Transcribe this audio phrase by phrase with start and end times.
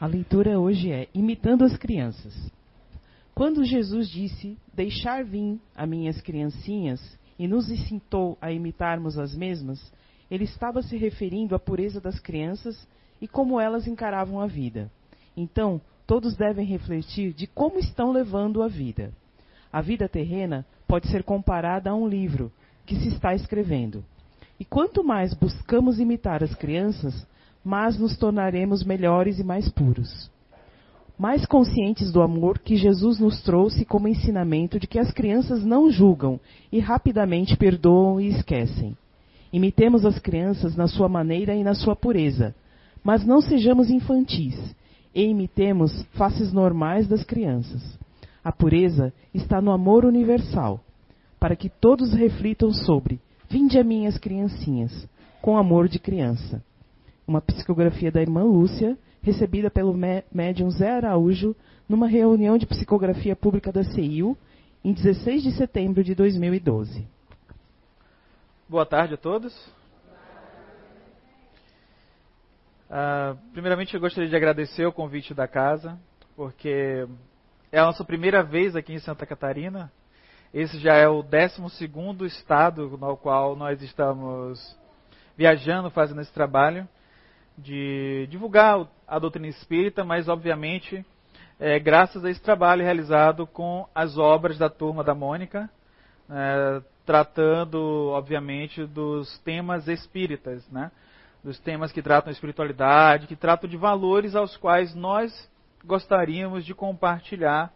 [0.00, 2.32] A leitura hoje é Imitando as Crianças.
[3.34, 7.00] Quando Jesus disse: Deixar vir a minhas criancinhas,
[7.36, 9.92] e nos incitou a imitarmos as mesmas,
[10.30, 12.86] ele estava se referindo à pureza das crianças
[13.20, 14.88] e como elas encaravam a vida.
[15.36, 19.12] Então, todos devem refletir de como estão levando a vida.
[19.72, 22.52] A vida terrena pode ser comparada a um livro
[22.86, 24.04] que se está escrevendo.
[24.60, 27.26] E quanto mais buscamos imitar as crianças,
[27.64, 30.30] mais nos tornaremos melhores e mais puros.
[31.18, 35.90] Mais conscientes do amor que Jesus nos trouxe como ensinamento de que as crianças não
[35.90, 36.38] julgam
[36.70, 38.96] e rapidamente perdoam e esquecem.
[39.52, 42.54] Imitemos as crianças na sua maneira e na sua pureza,
[43.02, 44.56] mas não sejamos infantis
[45.14, 47.98] e imitemos faces normais das crianças.
[48.44, 50.80] A pureza está no amor universal,
[51.40, 53.20] para que todos reflitam sobre
[53.50, 55.08] Vinde a minhas criancinhas,
[55.40, 56.62] com amor de criança
[57.28, 59.94] uma psicografia da irmã Lúcia, recebida pelo
[60.32, 61.54] médium Zé Araújo
[61.86, 64.36] numa reunião de psicografia pública da CEIU
[64.82, 67.06] em 16 de setembro de 2012.
[68.66, 69.54] Boa tarde a todos.
[72.88, 75.98] Uh, primeiramente, eu gostaria de agradecer o convite da casa,
[76.34, 77.06] porque
[77.70, 79.92] é a nossa primeira vez aqui em Santa Catarina.
[80.54, 81.60] Esse já é o 12
[82.24, 84.74] estado no qual nós estamos
[85.36, 86.88] viajando, fazendo esse trabalho
[87.58, 91.04] de divulgar a doutrina espírita, mas obviamente
[91.58, 95.68] é, graças a esse trabalho realizado com as obras da turma da Mônica,
[96.30, 100.92] é, tratando obviamente dos temas espíritas, né?
[101.42, 105.50] dos temas que tratam espiritualidade, que tratam de valores aos quais nós
[105.84, 107.72] gostaríamos de compartilhar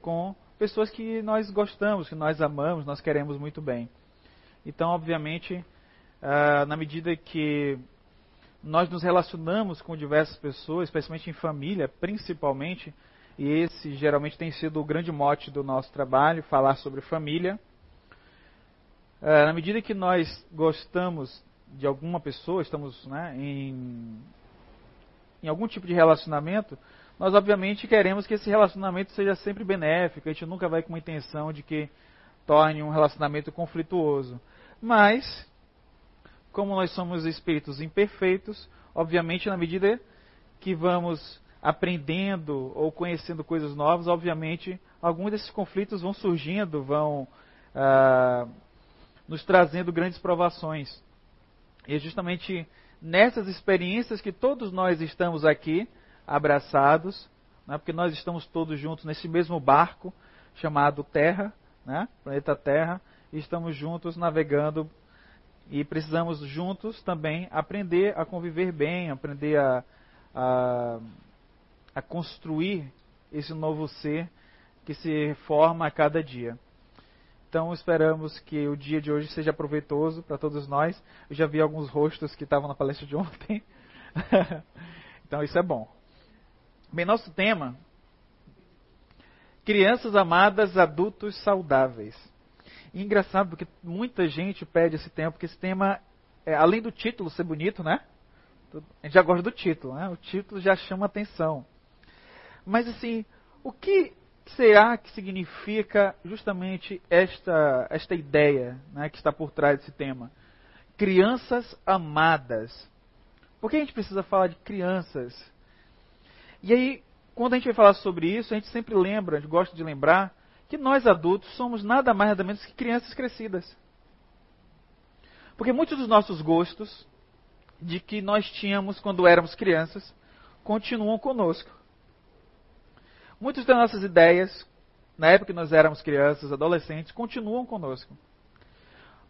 [0.00, 3.88] com pessoas que nós gostamos, que nós amamos, nós queremos muito bem.
[4.66, 5.64] Então, obviamente,
[6.22, 7.78] ah, na medida que
[8.64, 12.94] nós nos relacionamos com diversas pessoas, especialmente em família, principalmente,
[13.38, 17.60] e esse geralmente tem sido o grande mote do nosso trabalho, falar sobre família.
[19.20, 24.18] É, na medida que nós gostamos de alguma pessoa, estamos né, em,
[25.42, 26.78] em algum tipo de relacionamento,
[27.18, 30.98] nós obviamente queremos que esse relacionamento seja sempre benéfico, a gente nunca vai com uma
[30.98, 31.88] intenção de que
[32.46, 34.40] torne um relacionamento conflituoso.
[34.80, 35.46] Mas
[36.54, 40.00] como nós somos espíritos imperfeitos, obviamente, na medida
[40.60, 47.26] que vamos aprendendo ou conhecendo coisas novas, obviamente, alguns desses conflitos vão surgindo, vão
[47.74, 48.46] ah,
[49.26, 51.02] nos trazendo grandes provações.
[51.88, 52.64] E é justamente
[53.02, 55.88] nessas experiências que todos nós estamos aqui
[56.24, 57.28] abraçados,
[57.66, 60.14] né, porque nós estamos todos juntos nesse mesmo barco
[60.54, 61.52] chamado Terra,
[61.84, 63.00] né, planeta Terra,
[63.32, 64.88] e estamos juntos navegando
[65.70, 69.84] e precisamos juntos também aprender a conviver bem, aprender a,
[70.34, 71.00] a,
[71.94, 72.92] a construir
[73.32, 74.28] esse novo ser
[74.84, 76.58] que se forma a cada dia.
[77.48, 81.00] Então esperamos que o dia de hoje seja proveitoso para todos nós.
[81.30, 83.62] Eu já vi alguns rostos que estavam na palestra de ontem.
[85.24, 85.88] então isso é bom.
[86.92, 87.76] Bem, nosso tema:
[89.64, 92.14] crianças amadas, adultos saudáveis.
[92.94, 95.98] E engraçado porque muita gente pede esse tema, porque esse tema,
[96.46, 98.00] é, além do título ser bonito, né?
[99.02, 100.08] A gente já gosta do título, né?
[100.08, 101.66] O título já chama atenção.
[102.64, 103.24] Mas assim,
[103.64, 104.12] o que
[104.46, 110.30] será que significa justamente esta, esta ideia né, que está por trás desse tema?
[110.96, 112.88] Crianças amadas.
[113.60, 115.34] Por que a gente precisa falar de crianças?
[116.62, 117.02] E aí,
[117.34, 119.82] quando a gente vai falar sobre isso, a gente sempre lembra, a gente gosta de
[119.82, 120.32] lembrar
[120.74, 123.64] que nós adultos somos nada mais nada menos que crianças crescidas.
[125.56, 127.06] Porque muitos dos nossos gostos,
[127.80, 130.12] de que nós tínhamos quando éramos crianças,
[130.64, 131.70] continuam conosco.
[133.40, 134.66] Muitas das nossas ideias,
[135.16, 138.16] na época que nós éramos crianças, adolescentes, continuam conosco.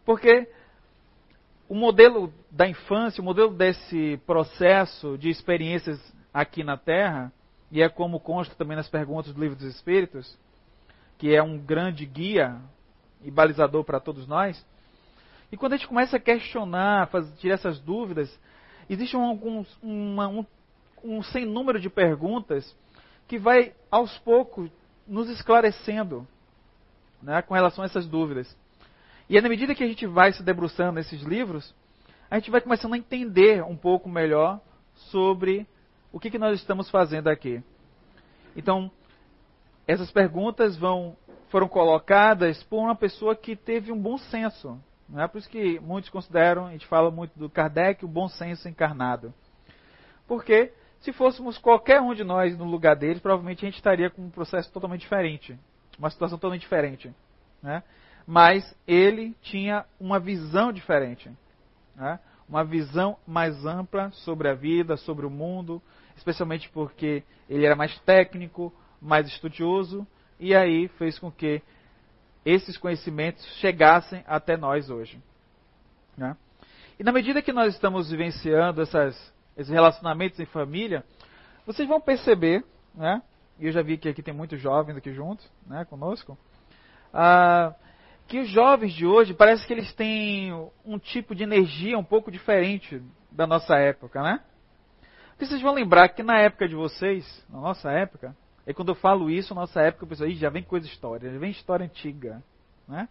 [0.03, 0.49] Porque
[1.69, 5.99] o modelo da infância, o modelo desse processo de experiências
[6.33, 7.31] aqui na Terra,
[7.69, 10.43] e é como consta também nas perguntas do Livro dos Espíritos,
[11.17, 12.57] que é um grande guia
[13.23, 14.63] e balizador para todos nós.
[15.51, 18.39] E quando a gente começa a questionar, fazer, tirar essas dúvidas,
[18.89, 20.45] existe um, uma, um,
[21.03, 22.75] um sem número de perguntas
[23.27, 24.69] que vai aos poucos
[25.07, 26.27] nos esclarecendo
[27.21, 28.55] né, com relação a essas dúvidas.
[29.29, 31.73] E é na medida que a gente vai se debruçando nesses livros,
[32.29, 34.59] a gente vai começando a entender um pouco melhor
[34.93, 35.67] sobre
[36.11, 37.61] o que, que nós estamos fazendo aqui.
[38.55, 38.91] Então,
[39.87, 41.15] essas perguntas vão,
[41.49, 44.79] foram colocadas por uma pessoa que teve um bom senso.
[45.07, 48.27] Não é por isso que muitos consideram, a gente fala muito do Kardec, o bom
[48.27, 49.33] senso encarnado.
[50.27, 54.23] Porque se fôssemos qualquer um de nós no lugar deles, provavelmente a gente estaria com
[54.23, 55.57] um processo totalmente diferente,
[55.99, 57.13] uma situação totalmente diferente.
[57.61, 57.83] Né?
[58.25, 61.31] Mas ele tinha uma visão diferente,
[61.95, 62.19] né?
[62.49, 65.79] uma visão mais ampla sobre a vida, sobre o mundo,
[66.17, 68.73] especialmente porque ele era mais técnico,
[69.05, 70.05] mais estudioso,
[70.39, 71.61] e aí fez com que
[72.45, 75.21] esses conhecimentos chegassem até nós hoje.
[76.17, 76.35] Né?
[76.99, 81.03] E na medida que nós estamos vivenciando essas esses relacionamentos em família,
[81.65, 82.63] vocês vão perceber,
[82.93, 83.21] né?
[83.57, 86.37] E eu já vi que aqui tem muitos jovens aqui juntos, né, conosco,
[87.13, 87.73] ah,
[88.27, 90.51] que os jovens de hoje parece que eles têm
[90.83, 93.01] um tipo de energia um pouco diferente
[93.31, 94.41] da nossa época, né?
[95.29, 98.35] Porque vocês vão lembrar que na época de vocês, na nossa época,
[98.67, 101.51] e quando eu falo isso, nossa época, o pessoal, já vem coisa história, já vem
[101.51, 102.43] história antiga,
[102.87, 103.07] né?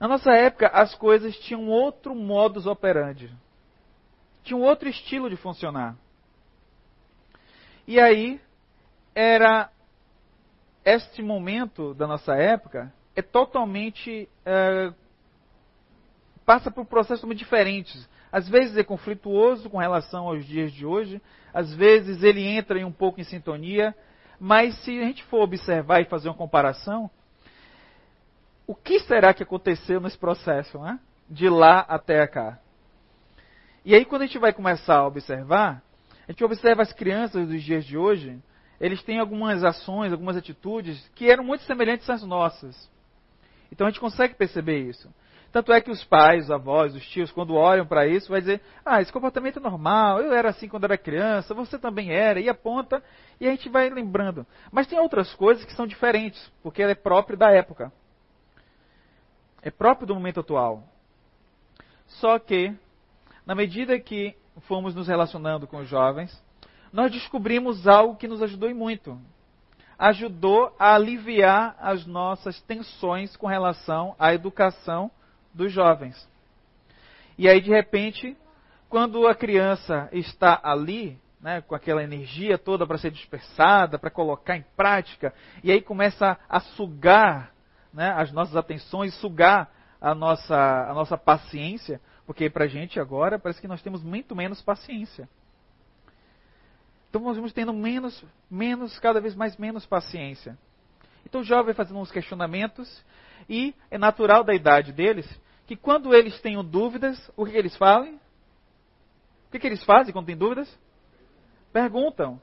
[0.00, 3.30] Na nossa época, as coisas tinham outro modus operandi
[4.44, 5.96] tinha um outro estilo de funcionar.
[7.88, 8.40] E aí,
[9.14, 9.70] era.
[10.84, 14.28] Este momento da nossa época é totalmente.
[14.44, 14.92] É,
[16.44, 18.06] passa por processos muito diferentes.
[18.34, 21.22] Às vezes é conflituoso com relação aos dias de hoje,
[21.52, 23.94] às vezes ele entra em um pouco em sintonia,
[24.40, 27.08] mas se a gente for observar e fazer uma comparação,
[28.66, 30.98] o que será que aconteceu nesse processo, né?
[31.30, 32.58] de lá até cá?
[33.84, 35.80] E aí, quando a gente vai começar a observar,
[36.26, 38.42] a gente observa as crianças dos dias de hoje,
[38.80, 42.90] eles têm algumas ações, algumas atitudes que eram muito semelhantes às nossas.
[43.70, 45.08] Então a gente consegue perceber isso.
[45.54, 48.60] Tanto é que os pais, os avós, os tios, quando olham para isso, vai dizer:
[48.84, 52.48] Ah, esse comportamento é normal, eu era assim quando era criança, você também era, e
[52.48, 53.00] aponta,
[53.40, 54.44] e a gente vai lembrando.
[54.72, 57.92] Mas tem outras coisas que são diferentes, porque é própria da época.
[59.62, 60.82] É próprio do momento atual.
[62.08, 62.74] Só que
[63.46, 66.36] na medida que fomos nos relacionando com os jovens,
[66.92, 69.16] nós descobrimos algo que nos ajudou e muito.
[69.96, 75.12] Ajudou a aliviar as nossas tensões com relação à educação
[75.54, 76.28] dos jovens.
[77.38, 78.36] E aí, de repente,
[78.88, 84.56] quando a criança está ali, né, com aquela energia toda para ser dispersada, para colocar
[84.56, 87.52] em prática, e aí começa a sugar
[87.92, 89.70] né, as nossas atenções, sugar
[90.00, 94.34] a nossa, a nossa paciência, porque para a gente agora parece que nós temos muito
[94.34, 95.28] menos paciência.
[97.08, 100.58] Então nós vamos tendo menos, menos, cada vez mais menos paciência.
[101.24, 103.04] Então o jovem fazendo uns questionamentos
[103.48, 105.28] e é natural da idade deles
[105.66, 108.20] que quando eles tenham dúvidas, o que, eles falam?
[109.46, 110.68] O que, eles fazem quando têm dúvidas?
[111.72, 112.40] Perguntam.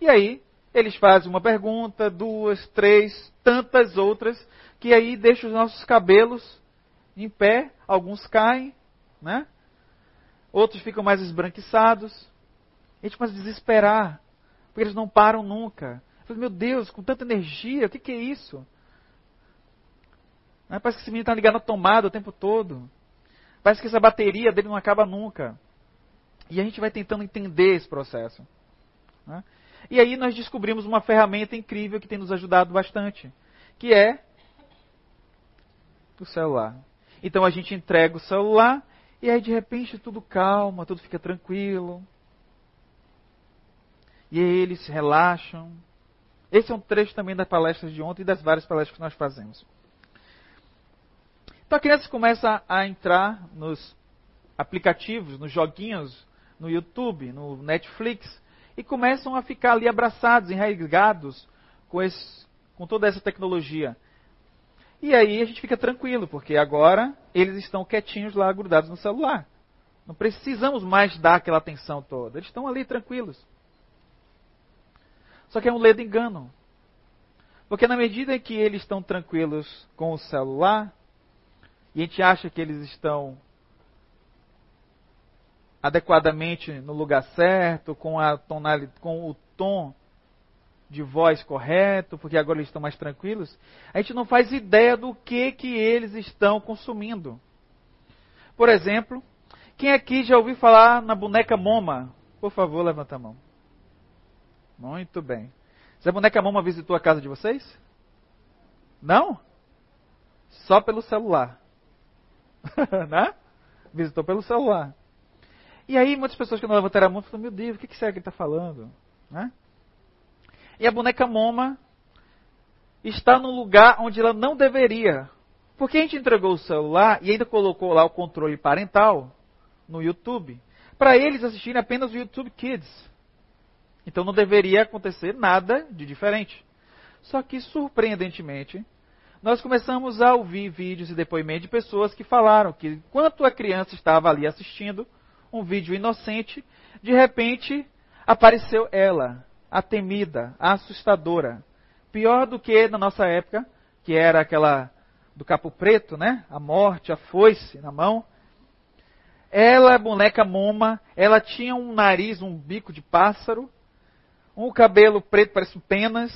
[0.00, 0.42] E aí
[0.74, 4.48] eles fazem uma pergunta, duas, três, tantas outras,
[4.80, 6.60] que aí deixam os nossos cabelos
[7.16, 8.74] em pé, alguns caem,
[9.20, 9.46] né?
[10.50, 12.12] Outros ficam mais esbranquiçados.
[13.02, 14.20] A gente começa a desesperar,
[14.68, 16.02] porque eles não param nunca.
[16.28, 18.66] Meu Deus, com tanta energia, o que é isso?
[20.72, 20.78] Né?
[20.78, 22.88] Parece que esse menino está ligado na tomada o tempo todo.
[23.62, 25.60] Parece que essa bateria dele não acaba nunca.
[26.48, 28.46] E a gente vai tentando entender esse processo.
[29.26, 29.44] Né?
[29.90, 33.30] E aí nós descobrimos uma ferramenta incrível que tem nos ajudado bastante,
[33.78, 34.24] que é
[36.18, 36.74] o celular.
[37.22, 38.82] Então a gente entrega o celular
[39.20, 42.02] e aí de repente tudo calma, tudo fica tranquilo.
[44.30, 45.70] E aí eles relaxam.
[46.50, 49.12] Esse é um trecho também da palestra de ontem e das várias palestras que nós
[49.14, 49.66] fazemos.
[51.72, 53.96] Então a criança começa a entrar nos
[54.58, 56.28] aplicativos, nos joguinhos,
[56.60, 58.42] no YouTube, no Netflix,
[58.76, 61.48] e começam a ficar ali abraçados, enraigados
[61.88, 62.00] com,
[62.76, 63.96] com toda essa tecnologia.
[65.00, 69.46] E aí a gente fica tranquilo, porque agora eles estão quietinhos lá, grudados no celular.
[70.06, 72.38] Não precisamos mais dar aquela atenção toda.
[72.38, 73.42] Eles estão ali tranquilos.
[75.48, 76.52] Só que é um ledo engano.
[77.66, 80.92] Porque na medida que eles estão tranquilos com o celular,
[81.94, 83.38] e a gente acha que eles estão
[85.82, 89.92] adequadamente no lugar certo, com, a tonalidade, com o tom
[90.88, 93.58] de voz correto, porque agora eles estão mais tranquilos,
[93.92, 97.40] a gente não faz ideia do que, que eles estão consumindo.
[98.56, 99.22] Por exemplo,
[99.76, 102.14] quem aqui já ouviu falar na boneca Moma?
[102.40, 103.36] Por favor, levanta a mão.
[104.78, 105.52] Muito bem.
[106.00, 107.78] Se a boneca Moma visitou a casa de vocês?
[109.00, 109.40] Não?
[110.66, 111.61] Só pelo celular.
[113.08, 113.34] né?
[113.92, 114.94] Visitou pelo celular.
[115.88, 118.12] E aí muitas pessoas que não levantaram a mão falam, meu Deus, o que, será
[118.12, 118.90] que ele está falando?
[119.30, 119.50] Né?
[120.78, 121.78] E a boneca Moma
[123.04, 125.28] está no lugar onde ela não deveria.
[125.76, 129.34] Porque a gente entregou o celular e ainda colocou lá o controle parental
[129.88, 130.60] no YouTube
[130.96, 133.10] para eles assistirem apenas o YouTube Kids.
[134.06, 136.64] Então não deveria acontecer nada de diferente.
[137.22, 138.84] Só que, surpreendentemente,
[139.42, 143.92] nós começamos a ouvir vídeos e depoimentos de pessoas que falaram que, enquanto a criança
[143.96, 145.04] estava ali assistindo
[145.52, 146.64] um vídeo inocente,
[147.02, 147.84] de repente
[148.24, 151.64] apareceu ela, a temida, a assustadora.
[152.12, 153.66] Pior do que na nossa época,
[154.04, 154.88] que era aquela
[155.34, 156.44] do capo preto, né?
[156.48, 158.24] A morte, a foice na mão.
[159.50, 163.68] Ela, boneca moma, ela tinha um nariz, um bico de pássaro,
[164.56, 166.30] um cabelo preto, parece penas,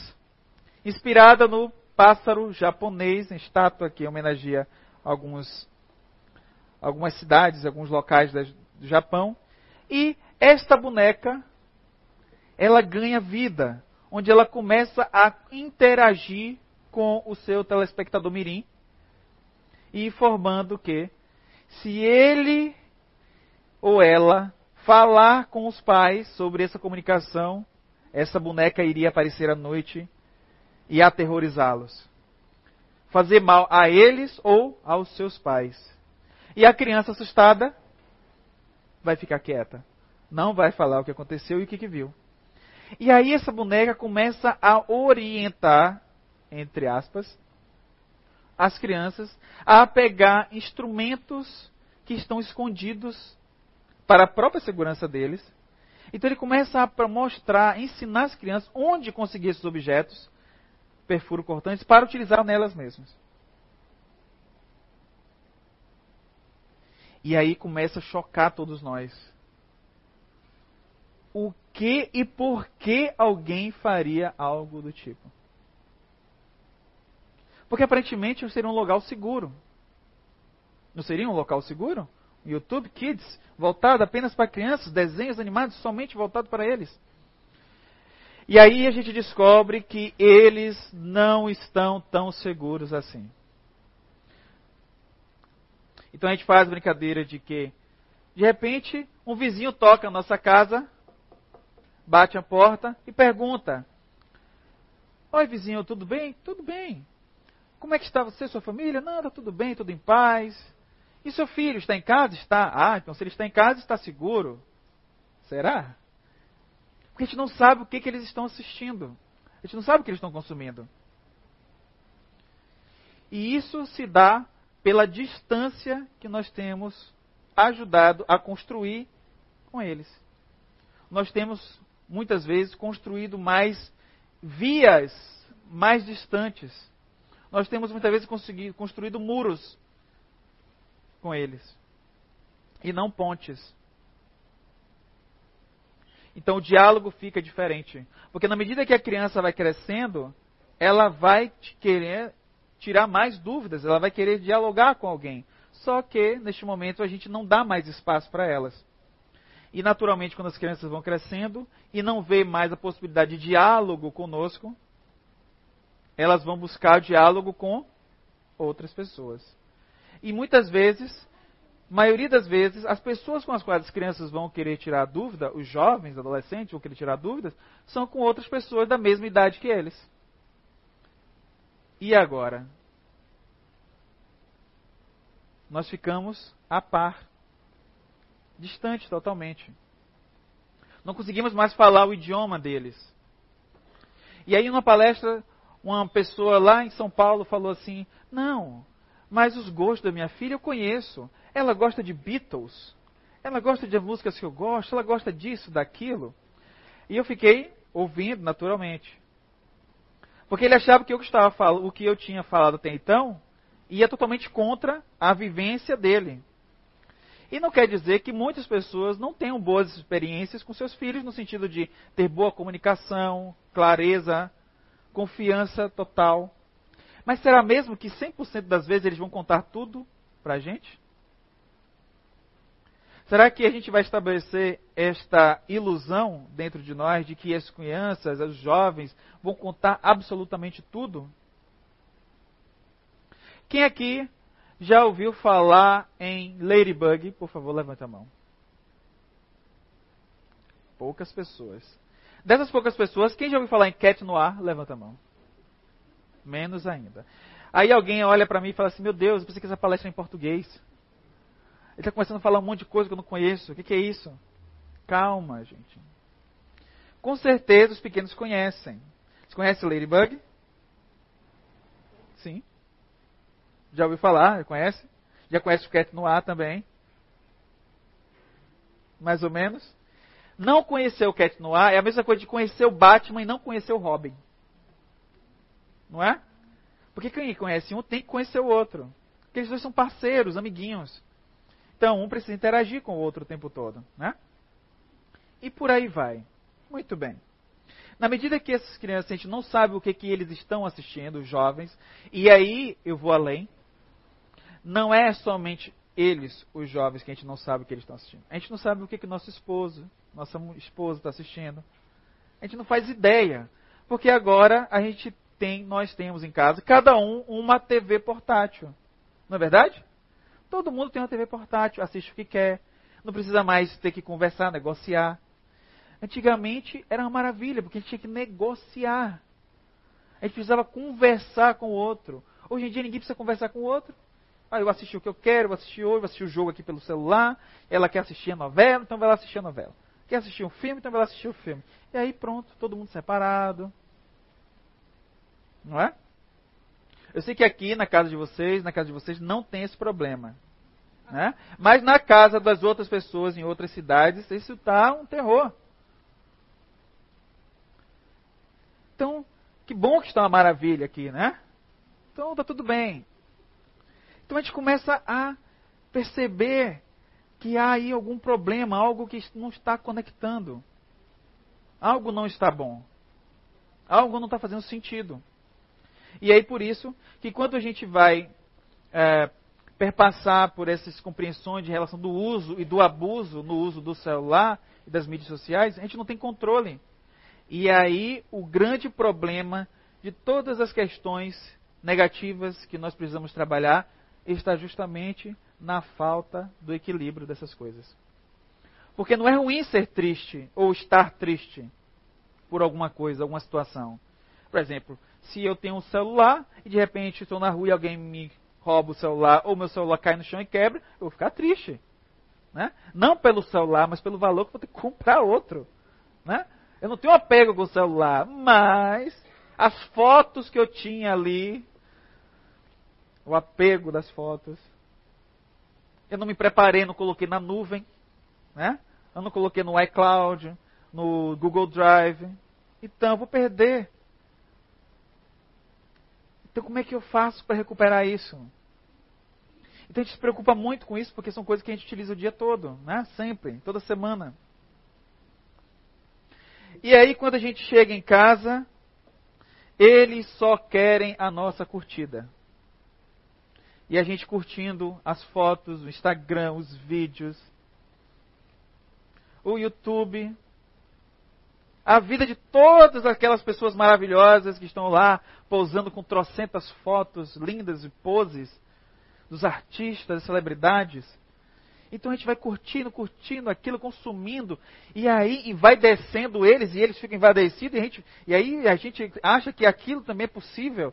[0.85, 4.69] inspirada no pássaro japonês, em estátua que homenageia
[5.03, 5.69] alguns,
[6.81, 9.35] algumas cidades, alguns locais do Japão.
[9.91, 11.43] E esta boneca,
[12.59, 16.59] ela ganha vida, onde ela começa a interagir
[16.91, 18.65] com o seu telespectador mirim
[19.93, 21.11] e informando que
[21.69, 22.75] se ele
[23.81, 24.53] ou ela
[24.85, 27.65] falar com os pais sobre essa comunicação,
[28.13, 30.09] essa boneca iria aparecer à noite
[30.89, 32.09] e aterrorizá-los.
[33.11, 35.77] Fazer mal a eles ou aos seus pais.
[36.55, 37.75] E a criança assustada
[39.03, 39.85] vai ficar quieta.
[40.31, 42.13] Não vai falar o que aconteceu e o que, que viu.
[42.99, 46.03] E aí essa boneca começa a orientar,
[46.51, 47.39] entre aspas,
[48.57, 51.71] as crianças a pegar instrumentos
[52.05, 53.37] que estão escondidos
[54.07, 55.45] para a própria segurança deles.
[56.13, 60.31] Então ele começa a mostrar, ensinar as crianças onde conseguir esses objetos,
[61.07, 63.15] perfuro cortantes, para utilizar nelas mesmas.
[67.23, 69.13] E aí começa a chocar todos nós.
[71.35, 75.31] O que e por que alguém faria algo do tipo?
[77.69, 79.53] Porque aparentemente seria um local seguro.
[80.95, 82.09] Não seria um local seguro?
[82.45, 86.97] YouTube Kids, voltado apenas para crianças, desenhos animados somente voltado para eles.
[88.49, 93.29] E aí a gente descobre que eles não estão tão seguros assim.
[96.15, 97.73] Então a gente faz a brincadeira de que,
[98.37, 100.89] de repente, um vizinho toca na nossa casa,
[102.07, 103.85] bate a porta e pergunta:
[105.33, 106.35] Oi vizinho, tudo bem?
[106.45, 107.05] Tudo bem.
[107.81, 109.01] Como é que está você, sua família?
[109.01, 110.57] Não, está tudo bem, tudo em paz.
[111.25, 112.35] E seu filho está em casa?
[112.35, 112.71] Está.
[112.73, 114.63] Ah, então se ele está em casa, está seguro.
[115.49, 115.97] Será?
[117.17, 119.17] Porque a gente não sabe o que, que eles estão assistindo.
[119.59, 120.87] A gente não sabe o que eles estão consumindo.
[123.33, 124.47] E isso se dá
[124.83, 127.13] pela distância que nós temos
[127.57, 129.09] ajudado a construir
[129.73, 130.07] com eles.
[131.11, 133.91] Nós temos, muitas vezes, construído mais
[134.43, 135.35] vias
[135.69, 136.71] mais distantes
[137.51, 138.29] nós temos muitas vezes
[138.77, 139.79] construído muros
[141.23, 141.77] com eles
[142.85, 143.75] e não pontes.
[146.37, 148.07] Então o diálogo fica diferente.
[148.31, 150.35] Porque na medida que a criança vai crescendo,
[150.79, 151.51] ela vai
[151.81, 152.35] querer
[152.79, 155.45] tirar mais dúvidas, ela vai querer dialogar com alguém.
[155.73, 158.85] Só que, neste momento, a gente não dá mais espaço para elas.
[159.73, 164.13] E, naturalmente, quando as crianças vão crescendo e não vê mais a possibilidade de diálogo
[164.13, 164.77] conosco,
[166.17, 167.85] elas vão buscar diálogo com
[168.59, 169.43] outras pessoas.
[170.23, 171.27] E muitas vezes,
[171.89, 175.67] maioria das vezes, as pessoas com as quais as crianças vão querer tirar dúvida, os
[175.67, 177.55] jovens, adolescentes vão querer tirar dúvidas,
[177.87, 179.95] são com outras pessoas da mesma idade que eles.
[182.01, 182.67] E agora?
[185.71, 187.27] Nós ficamos a par,
[188.59, 189.73] distante totalmente.
[191.05, 192.97] Não conseguimos mais falar o idioma deles.
[194.47, 195.43] E aí, numa palestra,
[195.83, 198.85] uma pessoa lá em São Paulo falou assim: Não,
[199.31, 201.29] mas os gostos da minha filha eu conheço.
[201.55, 202.95] Ela gosta de Beatles,
[203.43, 206.35] ela gosta de músicas que eu gosto, ela gosta disso, daquilo.
[207.09, 209.19] E eu fiquei ouvindo naturalmente.
[210.49, 213.41] Porque ele achava que eu estava o que eu tinha falado até então
[213.89, 216.43] ia totalmente contra a vivência dele.
[217.51, 221.31] E não quer dizer que muitas pessoas não tenham boas experiências com seus filhos, no
[221.31, 224.51] sentido de ter boa comunicação, clareza
[225.13, 226.55] confiança total.
[227.27, 230.07] Mas será mesmo que 100% das vezes eles vão contar tudo
[230.45, 230.99] para a gente?
[233.27, 238.39] Será que a gente vai estabelecer esta ilusão dentro de nós de que as crianças,
[238.39, 241.29] os jovens, vão contar absolutamente tudo?
[243.69, 244.31] Quem aqui
[244.81, 247.33] já ouviu falar em Ladybug?
[247.33, 248.29] Por favor, levante a mão.
[250.97, 251.99] Poucas pessoas.
[252.45, 254.63] Dessas poucas pessoas, quem já ouviu falar em Cat Noir?
[254.63, 255.26] Levanta a mão.
[256.47, 257.27] Menos ainda.
[257.73, 260.09] Aí alguém olha para mim e fala assim: Meu Deus, eu pensei que essa palestra
[260.09, 260.67] é em português.
[261.93, 263.73] Ele está começando a falar um monte de coisa que eu não conheço.
[263.73, 264.33] O que, que é isso?
[265.07, 265.99] Calma, gente.
[267.21, 269.01] Com certeza os pequenos conhecem.
[269.49, 270.39] Você conhece Ladybug?
[272.37, 272.63] Sim.
[273.93, 274.65] Já ouviu falar?
[274.65, 275.05] Conhece?
[275.51, 276.85] Já conhece o Cat no também?
[279.21, 279.95] Mais ou menos?
[280.59, 283.47] Não conhecer o Cat no ar é a mesma coisa de conhecer o Batman e
[283.47, 284.35] não conhecer o Robin.
[286.09, 286.41] Não é?
[287.15, 289.13] Porque quem conhece um tem que conhecer o outro.
[289.43, 291.23] Porque eles dois são parceiros, amiguinhos.
[291.97, 294.05] Então, um precisa interagir com o outro o tempo todo.
[294.17, 294.35] Né?
[295.63, 296.45] E por aí vai.
[296.91, 297.41] Muito bem.
[298.19, 301.39] Na medida que essas crianças, a gente não sabe o que, que eles estão assistindo,
[301.39, 301.97] os jovens,
[302.33, 303.69] e aí eu vou além,
[304.83, 308.17] não é somente eles, os jovens, que a gente não sabe o que eles estão
[308.17, 308.43] assistindo.
[308.49, 311.85] A gente não sabe o que, que nosso esposo, nossa esposa está assistindo.
[312.61, 313.69] A gente não faz ideia.
[314.09, 318.95] Porque agora a gente tem, nós temos em casa, cada um uma TV portátil.
[319.49, 320.05] Não é verdade?
[320.69, 322.81] Todo mundo tem uma TV portátil, assiste o que quer.
[323.25, 325.39] Não precisa mais ter que conversar, negociar.
[326.23, 329.41] Antigamente era uma maravilha, porque a gente tinha que negociar.
[330.41, 332.43] A gente precisava conversar com o outro.
[332.69, 334.15] Hoje em dia ninguém precisa conversar com o outro.
[334.71, 336.83] Ah, eu assisti o que eu quero, vou assistir hoje, vou assistir o jogo aqui
[336.83, 337.59] pelo celular.
[337.89, 339.95] Ela quer assistir a novela, então vai lá assistir a novela.
[340.27, 341.83] Quer assistir um filme, então vai lá assistir o filme.
[342.13, 343.93] E aí pronto, todo mundo separado.
[345.87, 346.13] Não é?
[347.33, 349.97] Eu sei que aqui na casa de vocês, na casa de vocês, não tem esse
[349.97, 350.57] problema.
[351.31, 351.55] Né?
[351.79, 355.73] Mas na casa das outras pessoas, em outras cidades, isso está um terror.
[359.15, 359.45] Então,
[359.87, 361.59] que bom que está uma maravilha aqui, né?
[362.33, 363.25] Então, está tudo bem.
[364.45, 365.57] Então, a gente começa a
[366.13, 367.03] perceber
[367.59, 370.83] que há aí algum problema, algo que não está conectando.
[372.01, 373.03] Algo não está bom.
[374.09, 375.43] Algo não está fazendo sentido.
[376.41, 378.49] E aí, por isso, que quando a gente vai
[379.13, 379.51] é,
[379.99, 384.81] perpassar por essas compreensões de relação do uso e do abuso no uso do celular
[385.07, 387.01] e das mídias sociais, a gente não tem controle.
[387.69, 389.89] E aí o grande problema
[390.23, 391.57] de todas as questões
[392.03, 394.09] negativas que nós precisamos trabalhar
[394.47, 398.17] está justamente na falta do equilíbrio dessas coisas.
[399.17, 401.91] Porque não é ruim ser triste ou estar triste
[402.69, 404.21] por alguma coisa, alguma situação.
[404.71, 408.17] Por exemplo, se eu tenho um celular e de repente estou na rua e alguém
[408.17, 411.51] me rouba o celular ou meu celular cai no chão e quebra, eu vou ficar
[411.51, 412.01] triste.
[412.73, 412.93] Né?
[413.15, 415.87] Não pelo celular, mas pelo valor que vou ter que comprar outro.
[416.45, 416.67] Né?
[417.01, 419.35] Eu não tenho apego com o celular, mas
[419.77, 421.85] as fotos que eu tinha ali,
[423.45, 424.79] o apego das fotos,
[426.31, 428.05] eu não me preparei, não coloquei na nuvem,
[428.75, 428.99] né?
[429.35, 430.77] Eu não coloquei no iCloud,
[431.13, 432.49] no Google Drive.
[433.03, 434.11] Então eu vou perder.
[436.77, 438.55] Então como é que eu faço para recuperar isso?
[440.11, 442.35] Então a gente se preocupa muito com isso porque são coisas que a gente utiliza
[442.35, 443.25] o dia todo, né?
[443.35, 444.55] Sempre, toda semana.
[447.03, 448.87] E aí, quando a gente chega em casa,
[449.99, 452.47] eles só querem a nossa curtida.
[454.11, 457.59] E a gente curtindo as fotos, o Instagram, os vídeos,
[459.65, 460.55] o YouTube,
[462.07, 468.05] a vida de todas aquelas pessoas maravilhosas que estão lá pousando com trocentas fotos lindas
[468.05, 468.81] e poses
[469.51, 471.27] dos artistas e celebridades.
[472.13, 474.79] Então a gente vai curtindo, curtindo aquilo, consumindo,
[475.17, 478.95] e aí vai descendo eles, e eles ficam envadecidos, e, a gente, e aí a
[478.95, 481.13] gente acha que aquilo também é possível.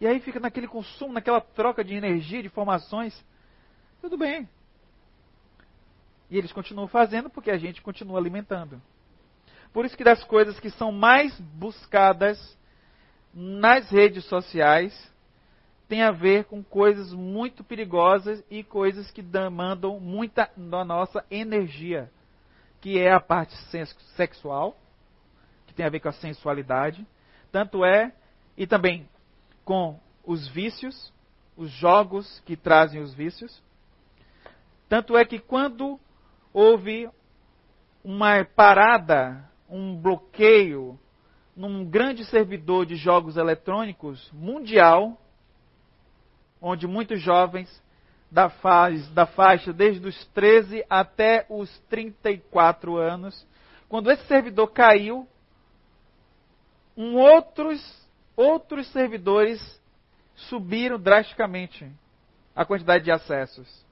[0.00, 3.24] E aí fica naquele consumo, naquela troca de energia, de informações.
[4.00, 4.48] Tudo bem.
[6.28, 8.82] E eles continuam fazendo porque a gente continua alimentando.
[9.76, 12.58] Por isso que das coisas que são mais buscadas
[13.34, 15.12] nas redes sociais,
[15.86, 22.10] tem a ver com coisas muito perigosas e coisas que demandam muita da nossa energia,
[22.80, 23.54] que é a parte
[24.16, 24.78] sexual,
[25.66, 27.06] que tem a ver com a sensualidade,
[27.52, 28.14] tanto é
[28.56, 29.06] e também
[29.62, 31.12] com os vícios,
[31.54, 33.62] os jogos que trazem os vícios.
[34.88, 36.00] Tanto é que quando
[36.50, 37.10] houve
[38.02, 40.98] uma parada, um bloqueio
[41.56, 45.18] num grande servidor de jogos eletrônicos mundial,
[46.60, 47.82] onde muitos jovens
[48.30, 53.46] da faixa, da faixa desde os 13 até os 34 anos,
[53.88, 55.26] quando esse servidor caiu,
[56.96, 59.80] um outros, outros servidores
[60.34, 61.90] subiram drasticamente
[62.54, 63.84] a quantidade de acessos.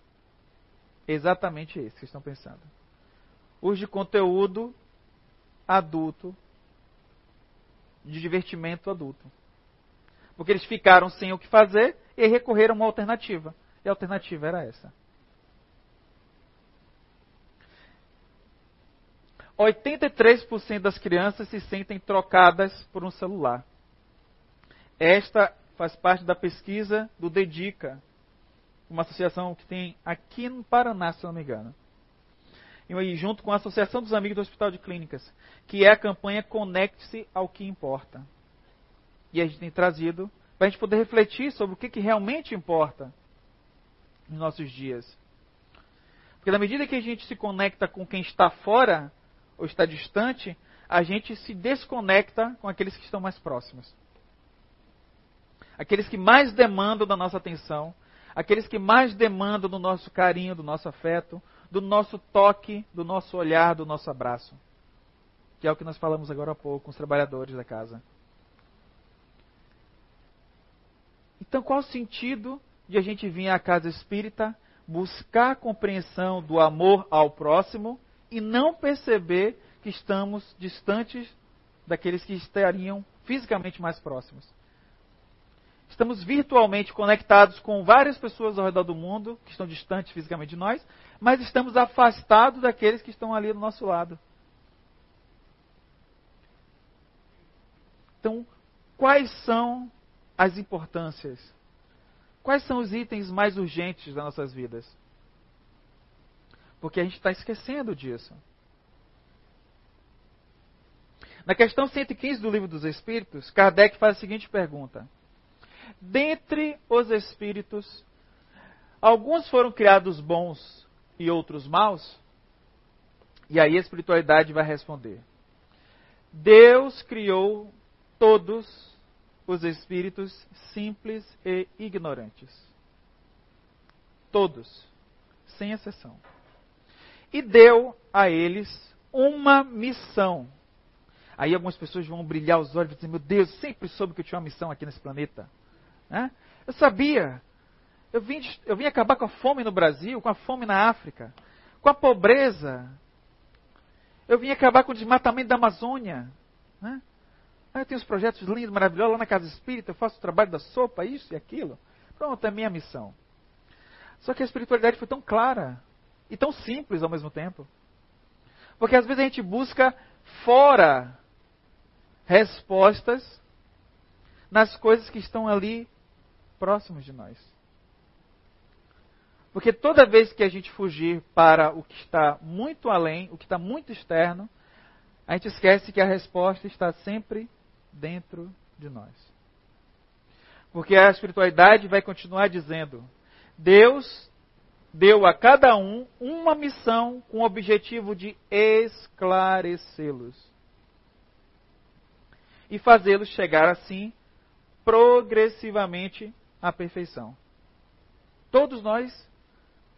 [1.06, 2.60] Exatamente isso que estão pensando.
[3.60, 4.74] Os de conteúdo
[5.66, 6.34] adulto,
[8.04, 9.30] de divertimento adulto.
[10.36, 13.54] Porque eles ficaram sem o que fazer e recorreram a uma alternativa.
[13.84, 14.92] E a alternativa era essa.
[19.58, 23.64] 83% das crianças se sentem trocadas por um celular.
[24.98, 28.02] Esta faz parte da pesquisa do Dedica,
[28.90, 31.74] uma associação que tem aqui no Paraná, se não me engano.
[32.88, 35.32] E junto com a Associação dos Amigos do Hospital de Clínicas,
[35.66, 38.22] que é a campanha Conecte-se ao que importa.
[39.32, 42.54] E a gente tem trazido para a gente poder refletir sobre o que, que realmente
[42.54, 43.12] importa
[44.28, 45.18] nos nossos dias.
[46.36, 49.10] Porque na medida que a gente se conecta com quem está fora
[49.56, 50.56] ou está distante,
[50.88, 53.94] a gente se desconecta com aqueles que estão mais próximos.
[55.78, 57.94] Aqueles que mais demandam da nossa atenção,
[58.34, 61.42] aqueles que mais demandam do nosso carinho, do nosso afeto,
[61.74, 64.54] do nosso toque, do nosso olhar, do nosso abraço.
[65.58, 68.00] Que é o que nós falamos agora há pouco com os trabalhadores da casa.
[71.40, 74.56] Então, qual o sentido de a gente vir à casa espírita
[74.86, 77.98] buscar compreensão do amor ao próximo
[78.30, 81.28] e não perceber que estamos distantes
[81.84, 84.48] daqueles que estariam fisicamente mais próximos?
[85.94, 90.56] Estamos virtualmente conectados com várias pessoas ao redor do mundo que estão distantes fisicamente de
[90.56, 90.84] nós,
[91.20, 94.18] mas estamos afastados daqueles que estão ali do nosso lado.
[98.18, 98.44] Então,
[98.96, 99.88] quais são
[100.36, 101.38] as importâncias?
[102.42, 104.84] Quais são os itens mais urgentes das nossas vidas?
[106.80, 108.34] Porque a gente está esquecendo disso.
[111.46, 115.08] Na questão 115 do Livro dos Espíritos, Kardec faz a seguinte pergunta:
[116.00, 118.04] Dentre os espíritos,
[119.00, 120.86] alguns foram criados bons
[121.18, 122.18] e outros maus?
[123.48, 125.20] E aí a espiritualidade vai responder:
[126.32, 127.72] Deus criou
[128.18, 128.94] todos
[129.46, 130.32] os espíritos
[130.72, 132.50] simples e ignorantes.
[134.32, 134.86] Todos,
[135.58, 136.16] sem exceção.
[137.32, 138.68] E deu a eles
[139.12, 140.48] uma missão.
[141.36, 144.24] Aí algumas pessoas vão brilhar os olhos e dizer: Meu Deus, sempre soube que eu
[144.24, 145.48] tinha uma missão aqui nesse planeta.
[146.14, 146.30] Né?
[146.64, 147.42] Eu sabia.
[148.12, 151.34] Eu vim, eu vim acabar com a fome no Brasil, com a fome na África,
[151.82, 152.88] com a pobreza.
[154.28, 156.28] Eu vim acabar com o desmatamento da Amazônia.
[156.80, 157.02] Né?
[157.74, 160.60] eu tenho uns projetos lindos, maravilhosos lá na Casa Espírita, eu faço o trabalho da
[160.60, 161.76] sopa, isso e aquilo.
[162.16, 163.12] Pronto, é minha missão.
[164.20, 165.82] Só que a espiritualidade foi tão clara
[166.30, 167.66] e tão simples ao mesmo tempo.
[168.78, 169.92] Porque às vezes a gente busca
[170.44, 171.18] fora
[172.24, 173.42] respostas
[174.48, 175.88] nas coisas que estão ali
[176.58, 177.38] próximos de nós.
[179.52, 183.44] Porque toda vez que a gente fugir para o que está muito além, o que
[183.44, 184.48] está muito externo,
[185.26, 187.48] a gente esquece que a resposta está sempre
[187.92, 189.12] dentro de nós.
[190.72, 193.08] Porque a espiritualidade vai continuar dizendo:
[193.56, 194.28] Deus
[194.92, 200.36] deu a cada um uma missão com o objetivo de esclarecê-los
[202.68, 204.12] e fazê-los chegar assim
[204.84, 207.36] progressivamente à perfeição.
[208.50, 209.12] Todos nós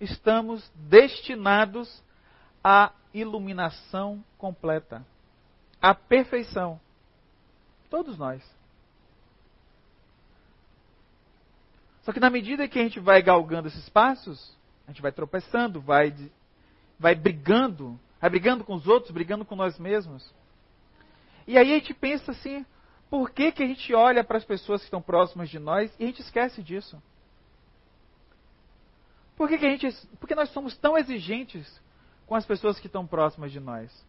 [0.01, 2.03] estamos destinados
[2.63, 5.07] à iluminação completa,
[5.81, 6.81] à perfeição.
[7.89, 8.43] Todos nós.
[12.03, 14.53] Só que na medida que a gente vai galgando esses passos,
[14.89, 16.13] a gente vai tropeçando, vai,
[16.99, 20.35] vai brigando, vai brigando com os outros, brigando com nós mesmos.
[21.47, 22.67] E aí a gente pensa assim,
[23.09, 26.05] por que, que a gente olha para as pessoas que estão próximas de nós e
[26.05, 27.01] a gente esquece disso?
[29.37, 30.07] Por que, que a gente.
[30.19, 31.81] Por que nós somos tão exigentes
[32.27, 34.05] com as pessoas que estão próximas de nós?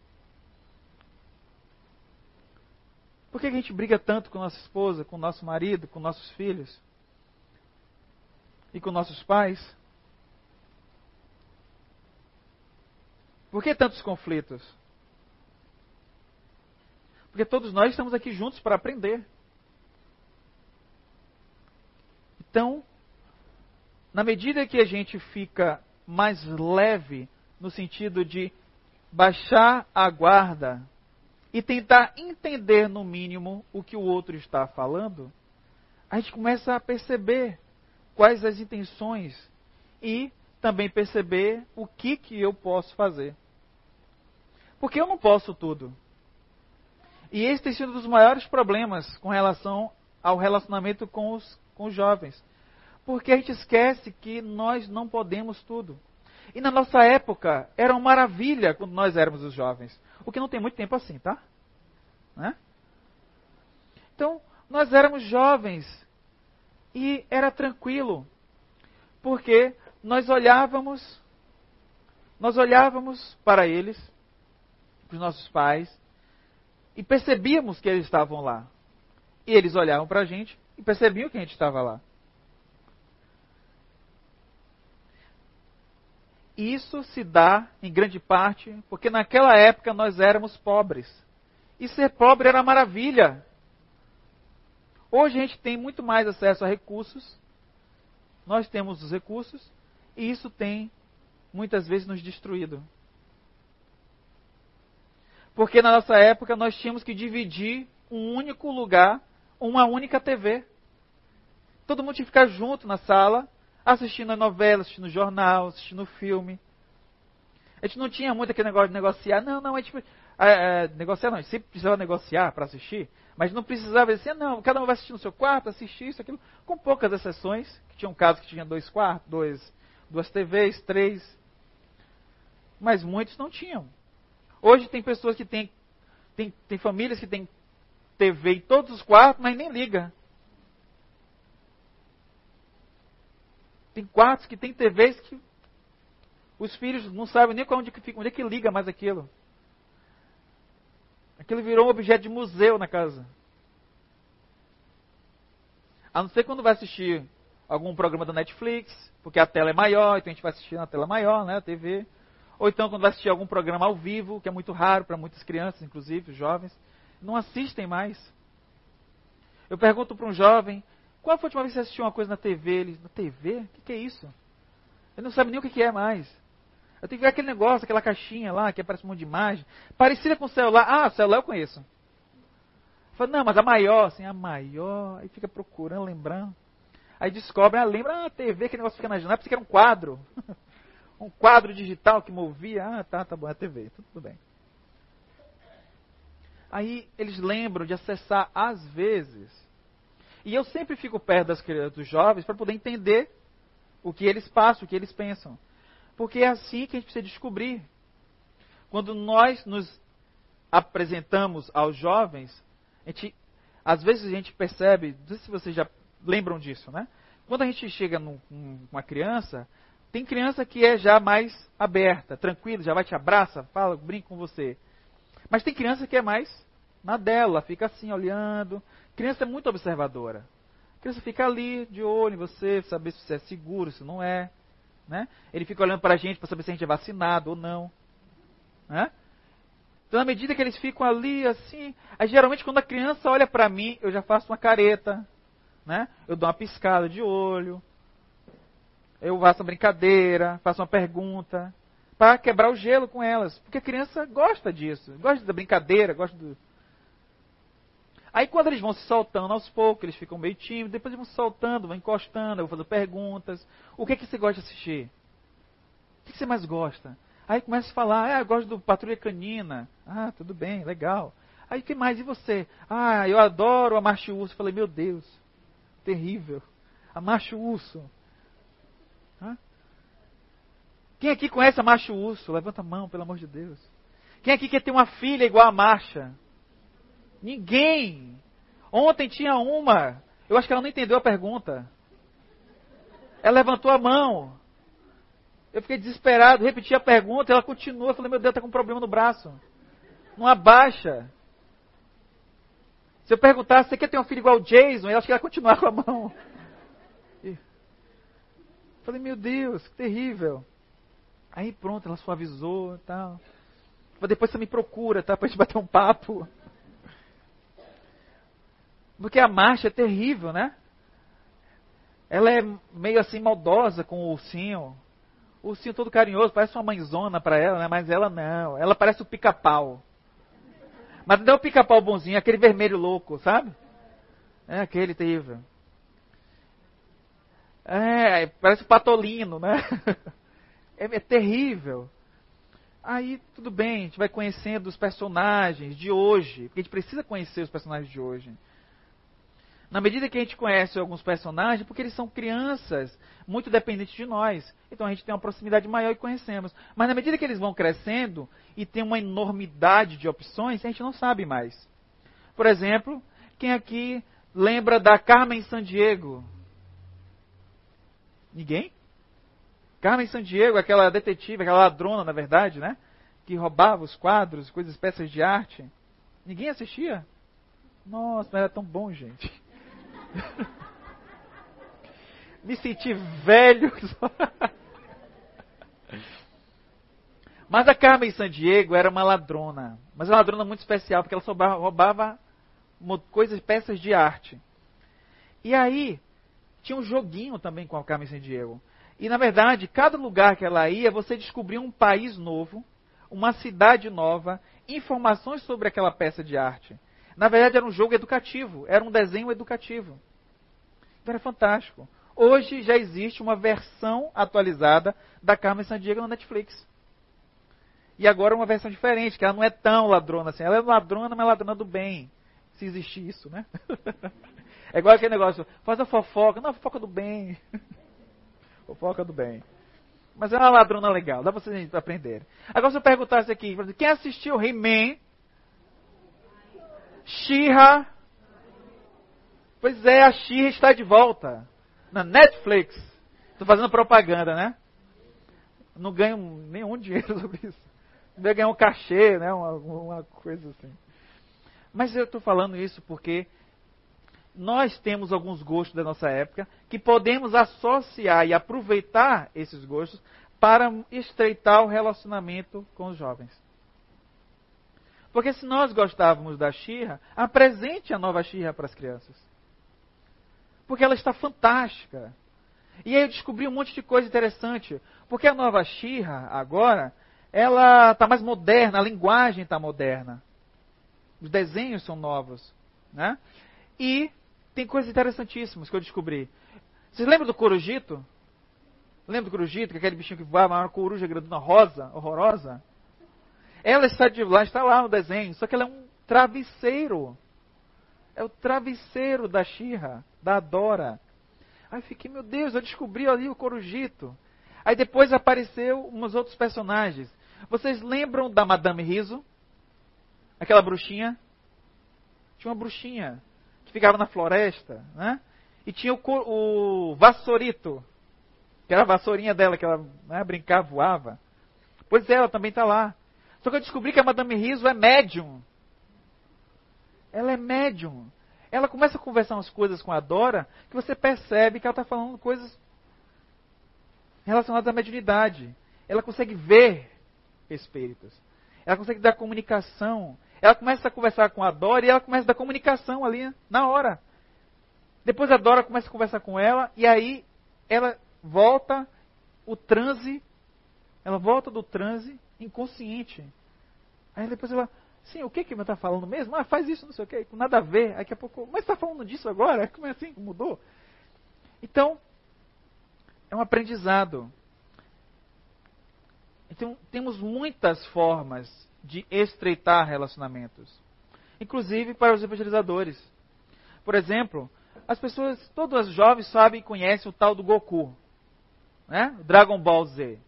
[3.30, 6.80] Por que a gente briga tanto com nossa esposa, com nosso marido, com nossos filhos?
[8.72, 9.76] E com nossos pais?
[13.50, 14.62] Por que tantos conflitos?
[17.30, 19.24] Porque todos nós estamos aqui juntos para aprender.
[22.50, 22.82] Então,
[24.12, 27.28] na medida que a gente fica mais leve,
[27.60, 28.50] no sentido de
[29.12, 30.82] baixar a guarda
[31.52, 35.32] e tentar entender, no mínimo, o que o outro está falando,
[36.10, 37.58] a gente começa a perceber
[38.14, 39.36] quais as intenções
[40.02, 43.34] e também perceber o que, que eu posso fazer.
[44.80, 45.94] Porque eu não posso tudo.
[47.30, 49.90] E esse tem sido um dos maiores problemas com relação
[50.22, 52.42] ao relacionamento com os, com os jovens.
[53.04, 55.98] Porque a gente esquece que nós não podemos tudo.
[56.54, 59.98] E na nossa época era uma maravilha quando nós éramos os jovens.
[60.24, 61.38] O que não tem muito tempo assim, tá?
[62.36, 62.54] Né?
[64.14, 65.86] Então, nós éramos jovens
[66.94, 68.26] e era tranquilo.
[69.22, 71.20] Porque nós olhávamos,
[72.40, 73.98] nós olhávamos para eles
[75.06, 75.88] para os nossos pais,
[76.98, 78.66] e percebíamos que eles estavam lá.
[79.46, 82.00] E eles olhavam para a gente e percebiam que a gente estava lá.
[86.56, 91.08] Isso se dá, em grande parte, porque naquela época nós éramos pobres.
[91.78, 93.46] E ser pobre era maravilha.
[95.08, 97.38] Hoje a gente tem muito mais acesso a recursos,
[98.44, 99.70] nós temos os recursos,
[100.16, 100.90] e isso tem
[101.52, 102.82] muitas vezes nos destruído.
[105.58, 109.20] Porque na nossa época nós tínhamos que dividir um único lugar,
[109.58, 110.64] uma única TV.
[111.84, 113.48] Todo mundo tinha que ficar junto na sala,
[113.84, 116.60] assistindo a novela, assistindo jornal, assistindo filme.
[117.82, 119.40] A gente não tinha muito aquele negócio de negociar.
[119.40, 120.04] Não, não, a gente.
[120.38, 124.62] É, negociar não, a gente sempre precisava negociar para assistir, mas não precisava dizer, não,
[124.62, 128.14] cada um vai assistir no seu quarto, assistir isso, aquilo, com poucas exceções, que tinham
[128.14, 129.74] casos que tinha dois quartos, dois,
[130.08, 131.36] duas TVs, três,
[132.80, 133.88] mas muitos não tinham.
[134.60, 135.70] Hoje tem pessoas que têm,
[136.36, 137.48] tem, tem famílias que têm
[138.16, 140.12] TV em todos os quartos, mas nem liga.
[143.94, 145.40] Tem quartos que tem TVs que
[146.58, 149.28] os filhos não sabem nem onde que fica, onde é que liga mais aquilo.
[151.38, 153.24] Aquilo virou um objeto de museu na casa.
[156.12, 157.24] A não ser quando vai assistir
[157.68, 158.92] algum programa da Netflix,
[159.22, 161.60] porque a tela é maior, então a gente vai assistir na tela maior, né, a
[161.60, 162.04] TV.
[162.58, 165.42] Ou então quando vai assistir algum programa ao vivo, que é muito raro para muitas
[165.42, 166.76] crianças, inclusive, jovens,
[167.22, 168.18] não assistem mais.
[169.70, 170.82] Eu pergunto para um jovem,
[171.22, 172.70] qual foi a última vez que você assistiu uma coisa na TV?
[172.70, 173.58] Ele, na TV?
[173.58, 174.26] O que, que, é isso?
[175.16, 176.26] Ele não sabe nem o que, que é mais.
[177.00, 179.64] Eu tenho que ver aquele negócio, aquela caixinha lá, que aparece um monte de imagem.
[179.96, 180.86] Parecida com o celular.
[180.88, 181.80] Ah, celular eu conheço.
[181.80, 185.20] Eu falo, não, mas a maior, assim, a maior.
[185.20, 186.54] Aí fica procurando, lembrando.
[187.20, 189.66] Aí descobre, ah, lembra, ah, a TV, aquele negócio fica na janela, porque era um
[189.66, 190.18] quadro.
[191.20, 192.86] um quadro digital que movia.
[192.86, 194.38] Ah, tá, tá bom, é TV, tudo bem.
[196.70, 199.50] Aí eles lembram de acessar às vezes.
[200.44, 203.30] E eu sempre fico perto das crianças, dos jovens, para poder entender
[204.02, 205.58] o que eles passam, o que eles pensam.
[206.16, 207.82] Porque é assim que a gente precisa descobrir.
[208.90, 210.00] Quando nós nos
[210.70, 212.62] apresentamos aos jovens,
[213.04, 213.34] a gente,
[213.84, 215.88] às vezes a gente percebe, não sei se vocês já
[216.24, 217.08] lembram disso, né?
[217.46, 219.66] Quando a gente chega com uma criança,
[220.10, 224.36] tem criança que é já mais aberta, tranquila, já vai te abraça, fala, brinca com
[224.36, 224.76] você.
[225.50, 226.48] Mas tem criança que é mais
[227.02, 228.82] na dela, fica assim olhando.
[229.14, 230.44] Criança é muito observadora.
[231.00, 234.50] Criança fica ali de olho em você, saber se você é seguro, se não é.
[235.06, 235.28] Né?
[235.52, 237.90] Ele fica olhando para a gente para saber se a gente é vacinado ou não.
[238.88, 239.10] Né?
[240.06, 243.68] Então, na medida que eles ficam ali assim, aí, geralmente quando a criança olha para
[243.68, 245.26] mim, eu já faço uma careta,
[245.84, 246.08] né?
[246.26, 247.82] Eu dou uma piscada de olho,
[249.20, 251.74] eu faço uma brincadeira, faço uma pergunta,
[252.16, 253.58] para quebrar o gelo com elas.
[253.60, 256.56] Porque a criança gosta disso, gosta da brincadeira, gosta do.
[258.32, 261.32] Aí quando eles vão se soltando aos poucos, eles ficam meio tímidos, depois vão se
[261.32, 263.66] soltando, vão encostando, eu vou fazendo perguntas.
[263.96, 265.10] O que é que você gosta de assistir?
[266.22, 267.16] O que você mais gosta?
[267.48, 269.88] Aí começa a falar, ah, eu gosto do Patrulha Canina.
[270.06, 271.32] Ah, tudo bem, legal.
[271.70, 272.18] Aí o que mais?
[272.18, 272.66] E você?
[272.88, 274.52] Ah, eu adoro a Macho Urso.
[274.52, 275.24] Eu falei, meu Deus,
[276.04, 276.62] terrível.
[277.14, 278.02] A Macho Urso.
[281.18, 282.52] Quem aqui conhece a Macho Urso?
[282.52, 283.78] Levanta a mão, pelo amor de Deus.
[284.42, 286.32] Quem aqui quer ter uma filha igual a Marcha?
[287.42, 288.40] Ninguém.
[288.92, 290.22] Ontem tinha uma.
[290.48, 291.88] Eu acho que ela não entendeu a pergunta.
[293.42, 294.58] Ela levantou a mão.
[295.72, 298.10] Eu fiquei desesperado, repeti a pergunta, ela continua.
[298.10, 299.52] Eu falei, meu Deus, está com um problema no braço.
[300.36, 301.30] Não abaixa.
[303.24, 305.10] Se eu perguntasse, você quer ter uma filha igual o Jason?
[305.10, 306.32] Eu acho que ela continuar com a mão.
[309.04, 310.64] Falei, meu Deus, que terrível.
[311.58, 313.40] Aí pronto, ela suavizou e tal.
[314.20, 315.36] Mas depois você me procura, tá?
[315.36, 316.46] Pra gente bater um papo.
[319.20, 320.72] Porque a marcha é terrível, né?
[322.30, 322.60] Ela é
[322.92, 324.96] meio assim maldosa com o ursinho.
[325.60, 327.88] O ursinho todo carinhoso, parece uma mãezona para ela, né?
[327.88, 328.78] Mas ela não.
[328.78, 330.00] Ela parece o pica-pau.
[331.26, 333.74] Mas não é o pica-pau bonzinho, é aquele vermelho louco, sabe?
[334.68, 335.58] É aquele terrível.
[337.84, 339.82] É, parece o patolino, né?
[340.98, 342.10] É, é terrível.
[343.02, 347.22] Aí, tudo bem, a gente vai conhecendo os personagens de hoje, porque a gente precisa
[347.22, 348.52] conhecer os personagens de hoje.
[349.90, 354.26] Na medida que a gente conhece alguns personagens, porque eles são crianças muito dependentes de
[354.26, 354.74] nós.
[354.92, 356.74] Então a gente tem uma proximidade maior e conhecemos.
[356.94, 361.00] Mas na medida que eles vão crescendo e tem uma enormidade de opções, a gente
[361.00, 361.88] não sabe mais.
[362.54, 363.22] Por exemplo,
[363.58, 364.22] quem aqui
[364.54, 366.44] lembra da Carmen Sandiego?
[368.52, 368.92] Ninguém?
[370.00, 372.96] Carmen Sandiego, aquela detetive, aquela ladrona, na verdade, né?
[373.48, 375.82] que roubava os quadros, coisas, peças de arte.
[376.44, 377.26] Ninguém assistia.
[378.04, 379.50] Nossa, mas era tão bom, gente.
[382.62, 383.90] Me senti velho.
[387.70, 389.98] Mas a Carmen San Diego era uma ladrona.
[390.14, 392.38] Mas uma ladrona muito especial, porque ela só roubava
[393.30, 394.60] coisas, peças de arte.
[395.64, 396.20] E aí,
[396.82, 398.80] tinha um joguinho também com a Carmen San Diego.
[399.18, 402.84] E na verdade, cada lugar que ela ia, você descobria um país novo,
[403.30, 406.98] uma cidade nova, informações sobre aquela peça de arte.
[407.36, 410.18] Na verdade, era um jogo educativo, era um desenho educativo.
[411.22, 412.08] Então era fantástico.
[412.34, 416.86] Hoje já existe uma versão atualizada da Carmen Sandiego na Netflix.
[418.18, 420.62] E agora uma versão diferente, que ela não é tão ladrona assim.
[420.62, 422.30] Ela é ladrona, mas ladrona do bem.
[422.74, 423.66] Se existe isso, né?
[424.92, 426.60] é igual aquele negócio, faz a fofoca.
[426.60, 427.56] Não, a fofoca do bem.
[428.88, 429.62] fofoca do bem.
[430.34, 432.46] Mas é uma ladrona legal, dá pra vocês aprenderem.
[432.72, 435.16] Agora se eu perguntasse aqui, quem assistiu He-Man?
[437.24, 438.06] She-Ra?
[439.80, 441.68] Pois é, a She está de volta.
[442.10, 442.96] Na Netflix.
[443.52, 444.74] Estou fazendo propaganda, né?
[445.94, 447.88] Não ganho nenhum dinheiro sobre isso
[448.40, 449.52] vai ganhar um cachê, né?
[449.52, 450.92] Uma, uma coisa assim.
[451.92, 453.46] Mas eu estou falando isso porque
[454.58, 460.20] nós temos alguns gostos da nossa época que podemos associar e aproveitar esses gostos
[460.58, 463.56] para estreitar o relacionamento com os jovens.
[465.32, 469.36] Porque se nós gostávamos da Xirra, apresente a nova Xirra para as crianças.
[470.86, 472.34] Porque ela está fantástica.
[473.04, 475.00] E aí eu descobri um monte de coisa interessante.
[475.28, 477.12] Porque a nova Xirra, agora,
[477.52, 480.42] ela está mais moderna, a linguagem está moderna.
[481.40, 482.74] Os desenhos são novos.
[483.12, 483.38] Né?
[484.00, 484.32] E
[484.78, 486.48] tem coisas interessantíssimas que eu descobri.
[487.10, 488.24] Vocês lembram do corujito?
[489.26, 492.80] Lembra do corujito, que é aquele bichinho que voava, uma coruja grandona rosa, horrorosa?
[493.82, 497.36] Ela está de lá, está lá no desenho, só que ela é um travesseiro.
[498.36, 501.18] É o travesseiro da Xirra, da Dora.
[501.90, 504.32] Aí fiquei, meu Deus, eu descobri ali o corujito.
[504.84, 507.28] Aí depois apareceu uns outros personagens.
[507.68, 509.44] Vocês lembram da Madame Riso?
[510.60, 511.36] Aquela bruxinha?
[512.58, 513.42] Tinha uma bruxinha
[513.88, 515.40] que ficava na floresta, né?
[515.86, 518.04] E tinha o, o vassourito,
[518.86, 521.38] que era a vassourinha dela, que ela né, brincava, voava.
[522.08, 523.14] Pois é, ela também está lá.
[523.62, 525.62] Só que eu descobri que a Madame Riso é médium.
[527.32, 528.30] Ela é médium.
[528.70, 532.04] Ela começa a conversar umas coisas com a Dora que você percebe que ela está
[532.04, 532.78] falando coisas
[534.44, 535.74] relacionadas à mediunidade.
[536.06, 537.10] Ela consegue ver
[537.70, 538.32] espíritos.
[538.84, 540.36] Ela consegue dar comunicação.
[540.60, 543.88] Ela começa a conversar com a Dora e ela começa a dar comunicação ali na
[543.88, 544.20] hora.
[545.24, 547.44] Depois a Dora começa a conversar com ela e aí
[547.88, 549.06] ela volta
[549.66, 550.42] o transe,
[551.24, 553.44] ela volta do transe inconsciente.
[554.34, 554.88] Aí depois ela,
[555.24, 556.56] sim, o que que está falando mesmo?
[556.56, 558.14] Ah, faz isso, não sei o que, com nada a ver.
[558.14, 559.86] Daqui a pouco, mas está falando disso agora?
[559.88, 560.32] Como é assim?
[560.36, 560.80] Mudou?
[561.82, 562.18] Então,
[563.50, 564.50] é um aprendizado.
[566.78, 568.70] Então, temos muitas formas
[569.02, 570.88] de estreitar relacionamentos,
[571.60, 573.20] inclusive para os evangelizadores.
[574.04, 574.70] Por exemplo,
[575.08, 578.14] as pessoas, todos os jovens sabem e conhecem o tal do Goku,
[579.08, 579.36] né?
[579.44, 580.38] Dragon Ball Z.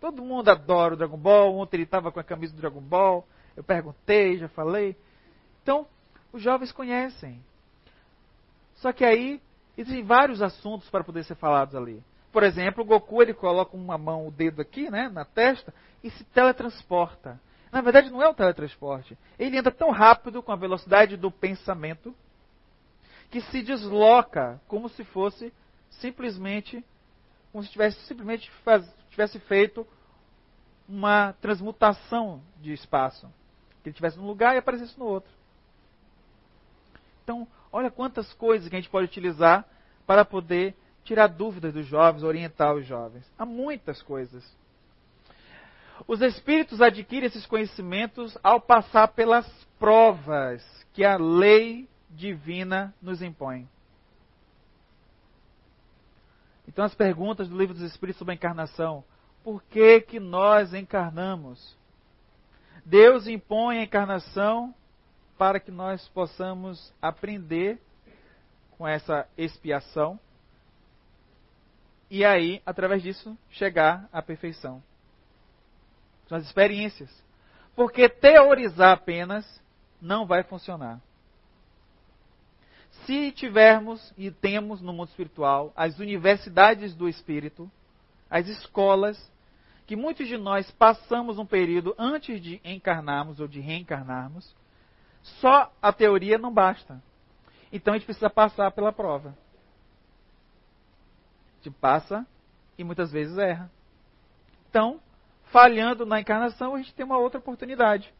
[0.00, 1.54] Todo mundo adora o Dragon Ball.
[1.58, 3.28] Ontem ele estava com a camisa do Dragon Ball.
[3.54, 4.96] Eu perguntei, já falei.
[5.62, 5.86] Então,
[6.32, 7.44] os jovens conhecem.
[8.76, 9.42] Só que aí
[9.76, 12.02] existem vários assuntos para poder ser falados ali.
[12.32, 16.10] Por exemplo, o Goku ele coloca uma mão, o dedo aqui, né, na testa e
[16.10, 17.40] se teletransporta.
[17.72, 19.16] Na verdade, não é um teletransporte.
[19.38, 22.14] Ele anda tão rápido com a velocidade do pensamento
[23.30, 25.52] que se desloca como se fosse
[25.90, 26.84] simplesmente
[27.52, 29.86] como se tivesse simplesmente faz, tivesse feito
[30.86, 33.26] uma transmutação de espaço.
[33.82, 35.30] Que ele estivesse num lugar e aparecesse no outro.
[37.24, 39.64] Então, olha quantas coisas que a gente pode utilizar
[40.06, 43.24] para poder tirar dúvidas dos jovens, orientar os jovens.
[43.38, 44.44] Há muitas coisas.
[46.06, 49.46] Os espíritos adquirem esses conhecimentos ao passar pelas
[49.78, 50.62] provas
[50.92, 53.68] que a lei divina nos impõe.
[56.68, 59.04] Então, as perguntas do livro dos Espíritos sobre a encarnação:
[59.42, 61.76] por que, que nós encarnamos?
[62.84, 64.74] Deus impõe a encarnação
[65.38, 67.80] para que nós possamos aprender
[68.76, 70.18] com essa expiação
[72.10, 74.82] e aí, através disso, chegar à perfeição.
[76.28, 77.10] São as experiências.
[77.74, 79.62] Porque teorizar apenas
[80.00, 81.00] não vai funcionar.
[83.04, 87.70] Se tivermos e temos no mundo espiritual as universidades do espírito,
[88.30, 89.30] as escolas
[89.86, 94.52] que muitos de nós passamos um período antes de encarnarmos ou de reencarnarmos,
[95.22, 97.00] só a teoria não basta.
[97.72, 99.36] Então a gente precisa passar pela prova.
[101.70, 102.26] Passa
[102.78, 103.70] e muitas vezes erra.
[104.68, 105.00] Então,
[105.44, 108.12] falhando na encarnação, a gente tem uma outra oportunidade.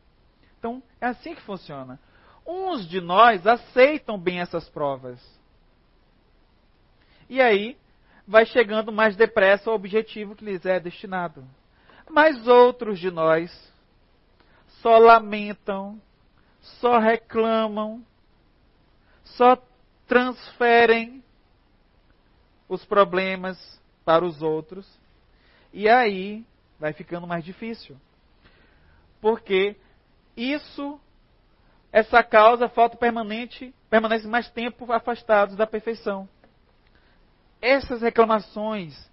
[0.58, 1.98] Então, é assim que funciona.
[2.46, 5.20] Uns de nós aceitam bem essas provas.
[7.28, 7.76] E aí,
[8.26, 11.44] vai chegando mais depressa ao objetivo que lhes é destinado.
[12.08, 13.50] Mas outros de nós
[14.80, 16.00] só lamentam,
[16.60, 18.04] só reclamam,
[19.24, 19.56] só
[20.06, 21.22] transferem
[22.68, 23.58] os problemas
[24.04, 24.86] para os outros.
[25.72, 26.44] E aí
[26.78, 27.96] vai ficando mais difícil.
[29.20, 29.76] Porque
[30.36, 31.00] isso,
[31.92, 36.28] essa causa, falta permanente, permanece mais tempo afastados da perfeição.
[37.60, 39.10] Essas reclamações,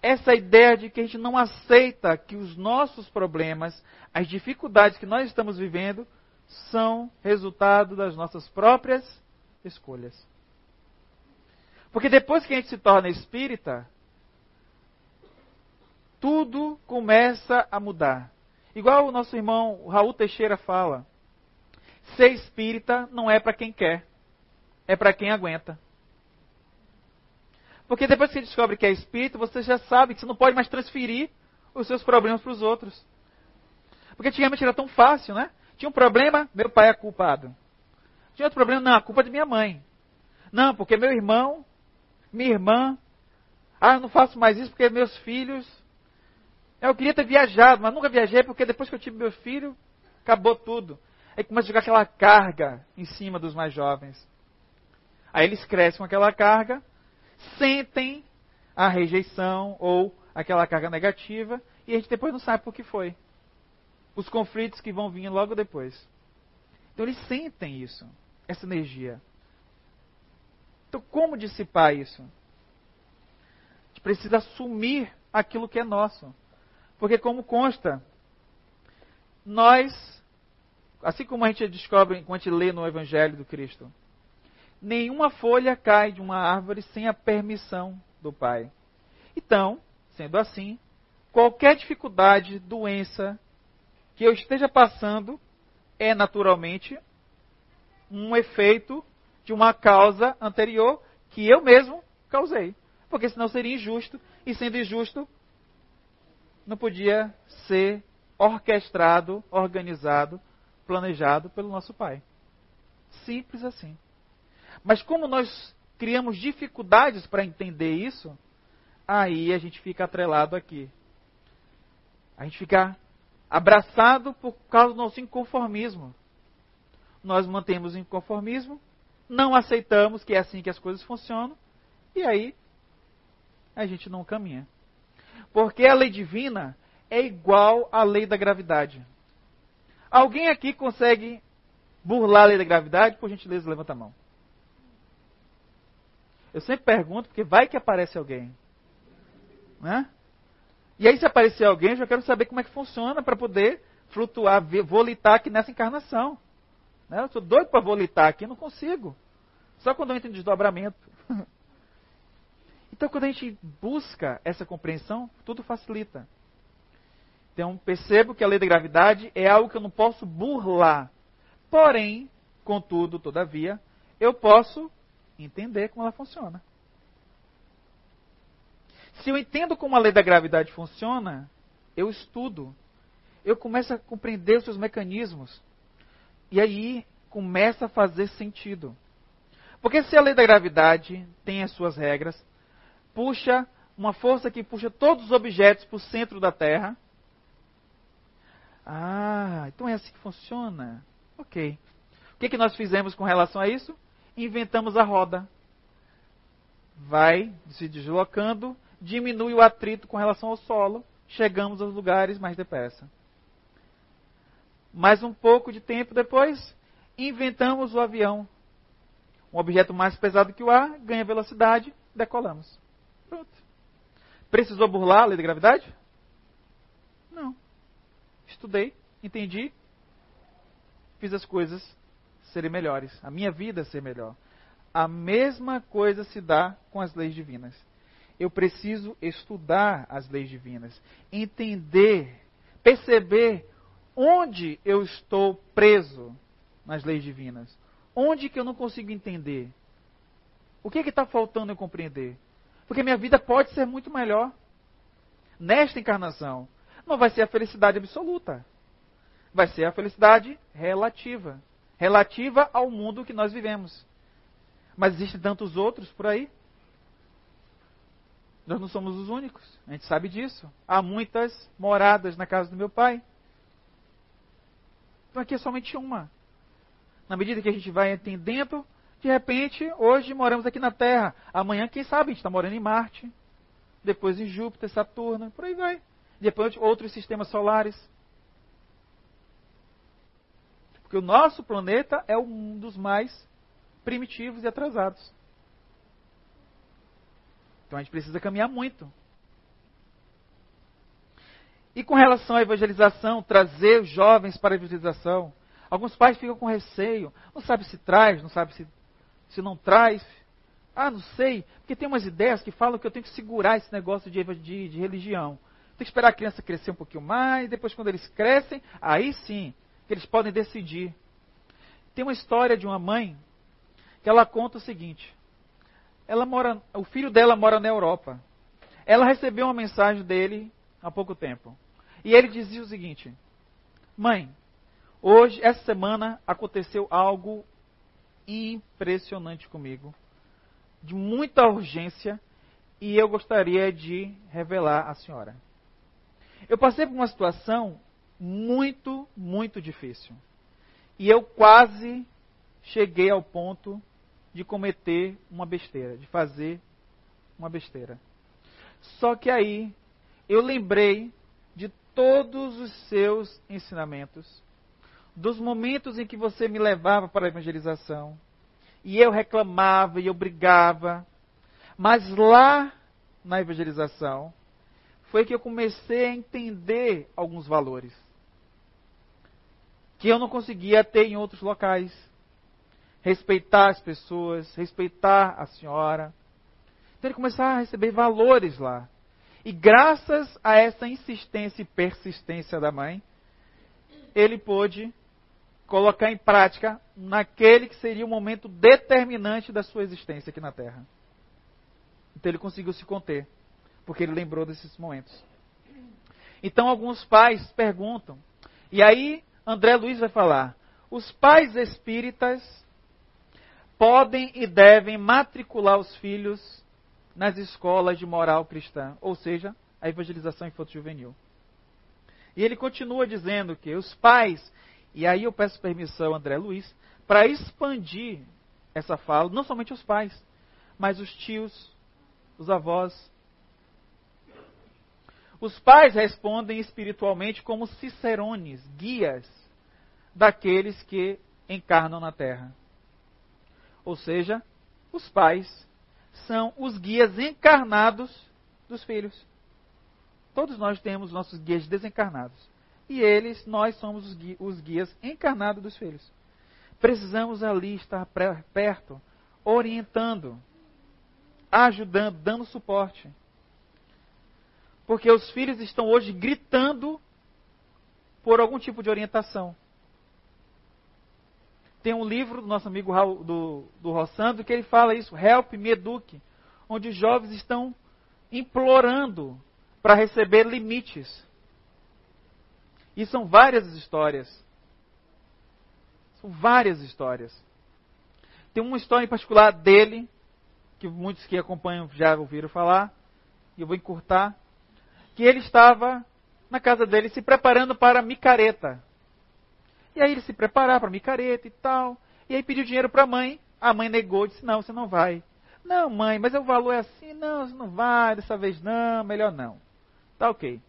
[0.00, 3.82] essa ideia de que a gente não aceita que os nossos problemas,
[4.12, 6.06] as dificuldades que nós estamos vivendo,
[6.70, 9.04] são resultado das nossas próprias
[9.64, 10.31] escolhas.
[11.92, 13.86] Porque depois que a gente se torna espírita,
[16.18, 18.32] tudo começa a mudar.
[18.74, 21.06] Igual o nosso irmão Raul Teixeira fala:
[22.16, 24.06] ser espírita não é para quem quer,
[24.86, 25.78] é para quem aguenta.
[27.86, 30.56] Porque depois que você descobre que é espírito, você já sabe que você não pode
[30.56, 31.28] mais transferir
[31.74, 33.04] os seus problemas para os outros.
[34.16, 35.50] Porque antigamente era tão fácil, né?
[35.76, 37.54] Tinha um problema, meu pai é culpado.
[38.34, 39.82] Tinha outro problema, não, a culpa é de minha mãe.
[40.50, 41.64] Não, porque meu irmão,
[42.32, 42.98] minha irmã.
[43.80, 45.66] Ah, eu não faço mais isso porque meus filhos.
[46.80, 49.76] Eu queria ter viajado, mas nunca viajei porque depois que eu tive meu filho,
[50.22, 50.98] acabou tudo.
[51.36, 54.28] Aí começa a jogar aquela carga em cima dos mais jovens.
[55.32, 56.82] Aí eles crescem com aquela carga,
[57.58, 58.24] sentem
[58.76, 63.14] a rejeição ou aquela carga negativa e a gente depois não sabe por que foi.
[64.14, 66.08] Os conflitos que vão vir logo depois.
[66.92, 68.06] Então eles sentem isso,
[68.46, 69.20] essa energia.
[70.92, 72.20] Então como dissipar isso?
[72.20, 76.34] A gente precisa assumir aquilo que é nosso.
[76.98, 78.04] Porque como consta,
[79.42, 80.22] nós,
[81.02, 83.90] assim como a gente descobre, quando a gente lê no Evangelho do Cristo,
[84.82, 88.70] nenhuma folha cai de uma árvore sem a permissão do Pai.
[89.34, 89.80] Então,
[90.10, 90.78] sendo assim,
[91.32, 93.40] qualquer dificuldade, doença
[94.14, 95.40] que eu esteja passando
[95.98, 96.98] é naturalmente
[98.10, 99.02] um efeito
[99.44, 102.74] de uma causa anterior que eu mesmo causei.
[103.08, 105.28] Porque senão seria injusto, e sendo injusto,
[106.66, 107.34] não podia
[107.66, 108.02] ser
[108.38, 110.40] orquestrado, organizado,
[110.86, 112.22] planejado pelo nosso Pai.
[113.24, 113.96] Simples assim.
[114.82, 118.36] Mas como nós criamos dificuldades para entender isso,
[119.06, 120.90] aí a gente fica atrelado aqui.
[122.36, 122.96] A gente fica
[123.48, 126.14] abraçado por causa do nosso inconformismo.
[127.22, 128.80] Nós mantemos o inconformismo,
[129.28, 131.56] não aceitamos que é assim que as coisas funcionam,
[132.14, 132.54] e aí
[133.74, 134.66] a gente não caminha.
[135.52, 136.76] Porque a lei divina
[137.10, 139.04] é igual à lei da gravidade.
[140.10, 141.42] Alguém aqui consegue
[142.04, 143.16] burlar a lei da gravidade?
[143.16, 144.14] Por gentileza, levanta a mão.
[146.52, 148.54] Eu sempre pergunto, porque vai que aparece alguém.
[149.80, 150.06] Né?
[150.98, 153.82] E aí, se aparecer alguém, eu já quero saber como é que funciona para poder
[154.08, 156.38] flutuar, volitar aqui nessa encarnação.
[157.12, 157.20] Né?
[157.20, 159.14] Eu estou doido para volitar aqui, não consigo.
[159.80, 160.96] Só quando eu entro em desdobramento.
[162.90, 166.26] então, quando a gente busca essa compreensão, tudo facilita.
[167.52, 171.10] Então, percebo que a lei da gravidade é algo que eu não posso burlar.
[171.70, 172.30] Porém,
[172.64, 173.78] contudo, todavia,
[174.18, 174.90] eu posso
[175.38, 176.62] entender como ela funciona.
[179.22, 181.50] Se eu entendo como a lei da gravidade funciona,
[181.94, 182.74] eu estudo.
[183.44, 185.60] Eu começo a compreender os seus mecanismos.
[186.52, 188.96] E aí começa a fazer sentido.
[189.80, 192.40] Porque se a lei da gravidade tem as suas regras,
[193.12, 193.66] puxa
[193.98, 196.96] uma força que puxa todos os objetos para o centro da Terra.
[198.86, 201.04] Ah, então é assim que funciona.
[201.36, 201.76] Ok.
[202.34, 203.96] O que, que nós fizemos com relação a isso?
[204.36, 205.48] inventamos a roda.
[206.96, 213.08] Vai se deslocando, diminui o atrito com relação ao solo, chegamos aos lugares mais depressa.
[214.92, 216.74] Mais um pouco de tempo depois,
[217.16, 218.46] inventamos o avião.
[219.52, 222.78] Um objeto mais pesado que o ar, ganha velocidade, decolamos.
[223.28, 223.50] Pronto.
[224.50, 225.94] Precisou burlar a lei da gravidade?
[227.30, 227.56] Não.
[228.46, 229.72] Estudei, entendi,
[231.18, 231.82] fiz as coisas
[232.52, 234.36] serem melhores, a minha vida ser melhor.
[234.92, 237.74] A mesma coisa se dá com as leis divinas.
[238.38, 242.40] eu preciso estudar as leis divinas, entender,
[242.82, 243.64] perceber
[244.16, 246.34] onde eu estou preso
[246.84, 247.76] nas leis divinas,
[248.14, 249.70] onde que eu não consigo entender,
[250.82, 252.36] o que está faltando eu compreender,
[252.86, 254.52] porque minha vida pode ser muito melhor
[255.58, 256.68] nesta encarnação.
[257.06, 258.64] Não vai ser a felicidade absoluta,
[259.54, 261.60] vai ser a felicidade relativa,
[261.96, 264.04] relativa ao mundo que nós vivemos.
[264.96, 266.50] Mas existem tantos outros por aí.
[268.66, 270.70] Nós não somos os únicos, a gente sabe disso.
[270.86, 273.22] Há muitas moradas na casa do meu pai.
[275.32, 276.30] Então aqui é somente uma.
[277.26, 278.86] Na medida que a gente vai entendendo,
[279.22, 281.34] de repente, hoje moramos aqui na Terra.
[281.54, 283.32] Amanhã, quem sabe, a gente está morando em Marte.
[284.04, 286.02] Depois em Júpiter, Saturno, por aí vai.
[286.38, 287.96] Depois outros sistemas solares.
[291.02, 293.48] Porque o nosso planeta é um dos mais
[294.04, 295.32] primitivos e atrasados.
[297.86, 299.10] Então a gente precisa caminhar muito.
[301.94, 305.52] E com relação à evangelização, trazer os jovens para a evangelização.
[305.90, 308.86] Alguns pais ficam com receio, não sabe se traz, não sabe se,
[309.50, 310.26] se não traz.
[310.96, 313.92] Ah, não sei, porque tem umas ideias que falam que eu tenho que segurar esse
[313.92, 315.58] negócio de, de, de religião.
[315.96, 319.74] Tem que esperar a criança crescer um pouquinho mais, depois quando eles crescem, aí sim,
[320.06, 321.14] que eles podem decidir.
[322.14, 323.36] Tem uma história de uma mãe
[324.22, 325.34] que ela conta o seguinte:
[326.26, 328.40] ela mora, o filho dela mora na Europa.
[329.04, 330.72] Ela recebeu uma mensagem dele
[331.02, 331.76] há pouco tempo.
[332.24, 333.32] E ele dizia o seguinte:
[334.16, 334.48] Mãe,
[335.20, 337.64] hoje, essa semana, aconteceu algo
[338.46, 340.14] impressionante comigo,
[341.02, 342.40] de muita urgência,
[343.00, 345.56] e eu gostaria de revelar à senhora.
[346.68, 347.98] Eu passei por uma situação
[348.38, 350.34] muito, muito difícil.
[351.18, 352.26] E eu quase
[352.82, 354.00] cheguei ao ponto
[354.52, 356.80] de cometer uma besteira, de fazer
[357.58, 358.18] uma besteira.
[359.18, 359.92] Só que aí
[360.48, 361.32] eu lembrei
[362.14, 364.62] todos os seus ensinamentos,
[365.34, 368.38] dos momentos em que você me levava para a evangelização,
[369.04, 371.26] e eu reclamava e eu brigava,
[371.96, 372.92] mas lá
[373.44, 374.52] na evangelização
[375.24, 378.12] foi que eu comecei a entender alguns valores
[380.22, 382.12] que eu não conseguia ter em outros locais
[383.22, 386.32] respeitar as pessoas, respeitar a senhora.
[387.18, 389.08] Então ele começou a receber valores lá.
[389.64, 393.22] E graças a essa insistência e persistência da mãe,
[394.34, 395.12] ele pôde
[395.86, 401.06] colocar em prática naquele que seria o momento determinante da sua existência aqui na Terra.
[402.34, 403.46] Então ele conseguiu se conter,
[404.06, 405.32] porque ele lembrou desses momentos.
[406.62, 408.38] Então alguns pais perguntam,
[408.90, 410.74] e aí André Luiz vai falar:
[411.10, 412.62] os pais espíritas
[413.98, 416.82] podem e devem matricular os filhos
[417.34, 421.34] nas escolas de moral cristã, ou seja, a evangelização infanto-juvenil.
[422.56, 424.72] E ele continua dizendo que os pais,
[425.14, 426.94] e aí eu peço permissão, André Luiz,
[427.26, 428.40] para expandir
[428.94, 430.32] essa fala, não somente os pais,
[430.98, 431.90] mas os tios,
[432.58, 433.30] os avós.
[435.60, 439.48] Os pais respondem espiritualmente como cicerones, guias
[440.34, 442.74] daqueles que encarnam na terra.
[444.04, 444.62] Ou seja,
[445.12, 445.88] os pais
[446.46, 448.30] são os guias encarnados
[448.88, 449.34] dos filhos.
[450.54, 452.56] Todos nós temos nossos guias desencarnados.
[453.08, 456.22] E eles, nós somos os guias, os guias encarnados dos filhos.
[457.00, 458.26] Precisamos ali estar
[458.72, 459.20] perto,
[459.64, 460.58] orientando,
[461.70, 463.28] ajudando, dando suporte.
[465.06, 467.20] Porque os filhos estão hoje gritando
[468.42, 469.74] por algum tipo de orientação.
[472.02, 475.90] Tem um livro do nosso amigo Raul, do, do que ele fala isso, Help Me
[475.90, 476.40] Eduque,
[476.88, 477.94] onde os jovens estão
[478.50, 479.58] implorando
[480.02, 481.46] para receber limites.
[483.16, 484.64] E são várias histórias.
[486.40, 487.56] São várias histórias.
[488.74, 490.28] Tem uma história em particular dele,
[490.98, 493.12] que muitos que acompanham já ouviram falar,
[493.76, 494.56] e eu vou encurtar,
[495.36, 496.24] que ele estava
[496.68, 499.02] na casa dele se preparando para a micareta.
[500.14, 502.16] E aí ele se preparar para micareta e tal.
[502.48, 503.60] E aí pediu dinheiro para a mãe.
[503.80, 505.42] A mãe negou, disse: Não, você não vai.
[505.84, 507.32] Não, mãe, mas o valor é assim.
[507.34, 509.78] Não, você não vai, dessa vez não, melhor não.
[510.38, 510.80] Tá ok.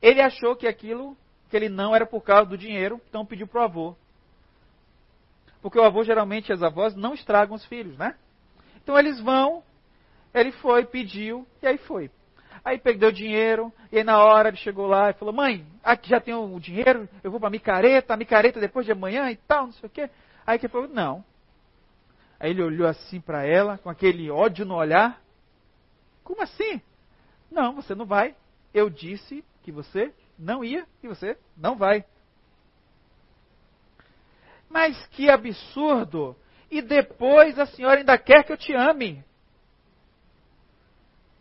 [0.00, 1.16] Ele achou que aquilo,
[1.50, 3.96] que ele não era por causa do dinheiro, então pediu para o avô.
[5.60, 8.14] Porque o avô, geralmente, as avós não estragam os filhos, né?
[8.82, 9.62] Então eles vão,
[10.32, 12.10] ele foi, pediu, e aí foi.
[12.64, 16.08] Aí perdeu o dinheiro, e aí na hora ele chegou lá e falou: Mãe, aqui
[16.08, 19.36] já tenho o dinheiro, eu vou para a micareta, a micareta depois de amanhã e
[19.36, 20.10] tal, não sei o quê.
[20.46, 21.24] Aí que falou: Não.
[22.40, 25.20] Aí ele olhou assim para ela, com aquele ódio no olhar:
[26.24, 26.80] Como assim?
[27.50, 28.34] Não, você não vai.
[28.72, 32.04] Eu disse que você não ia e você não vai.
[34.68, 36.36] Mas que absurdo!
[36.70, 39.24] E depois a senhora ainda quer que eu te ame.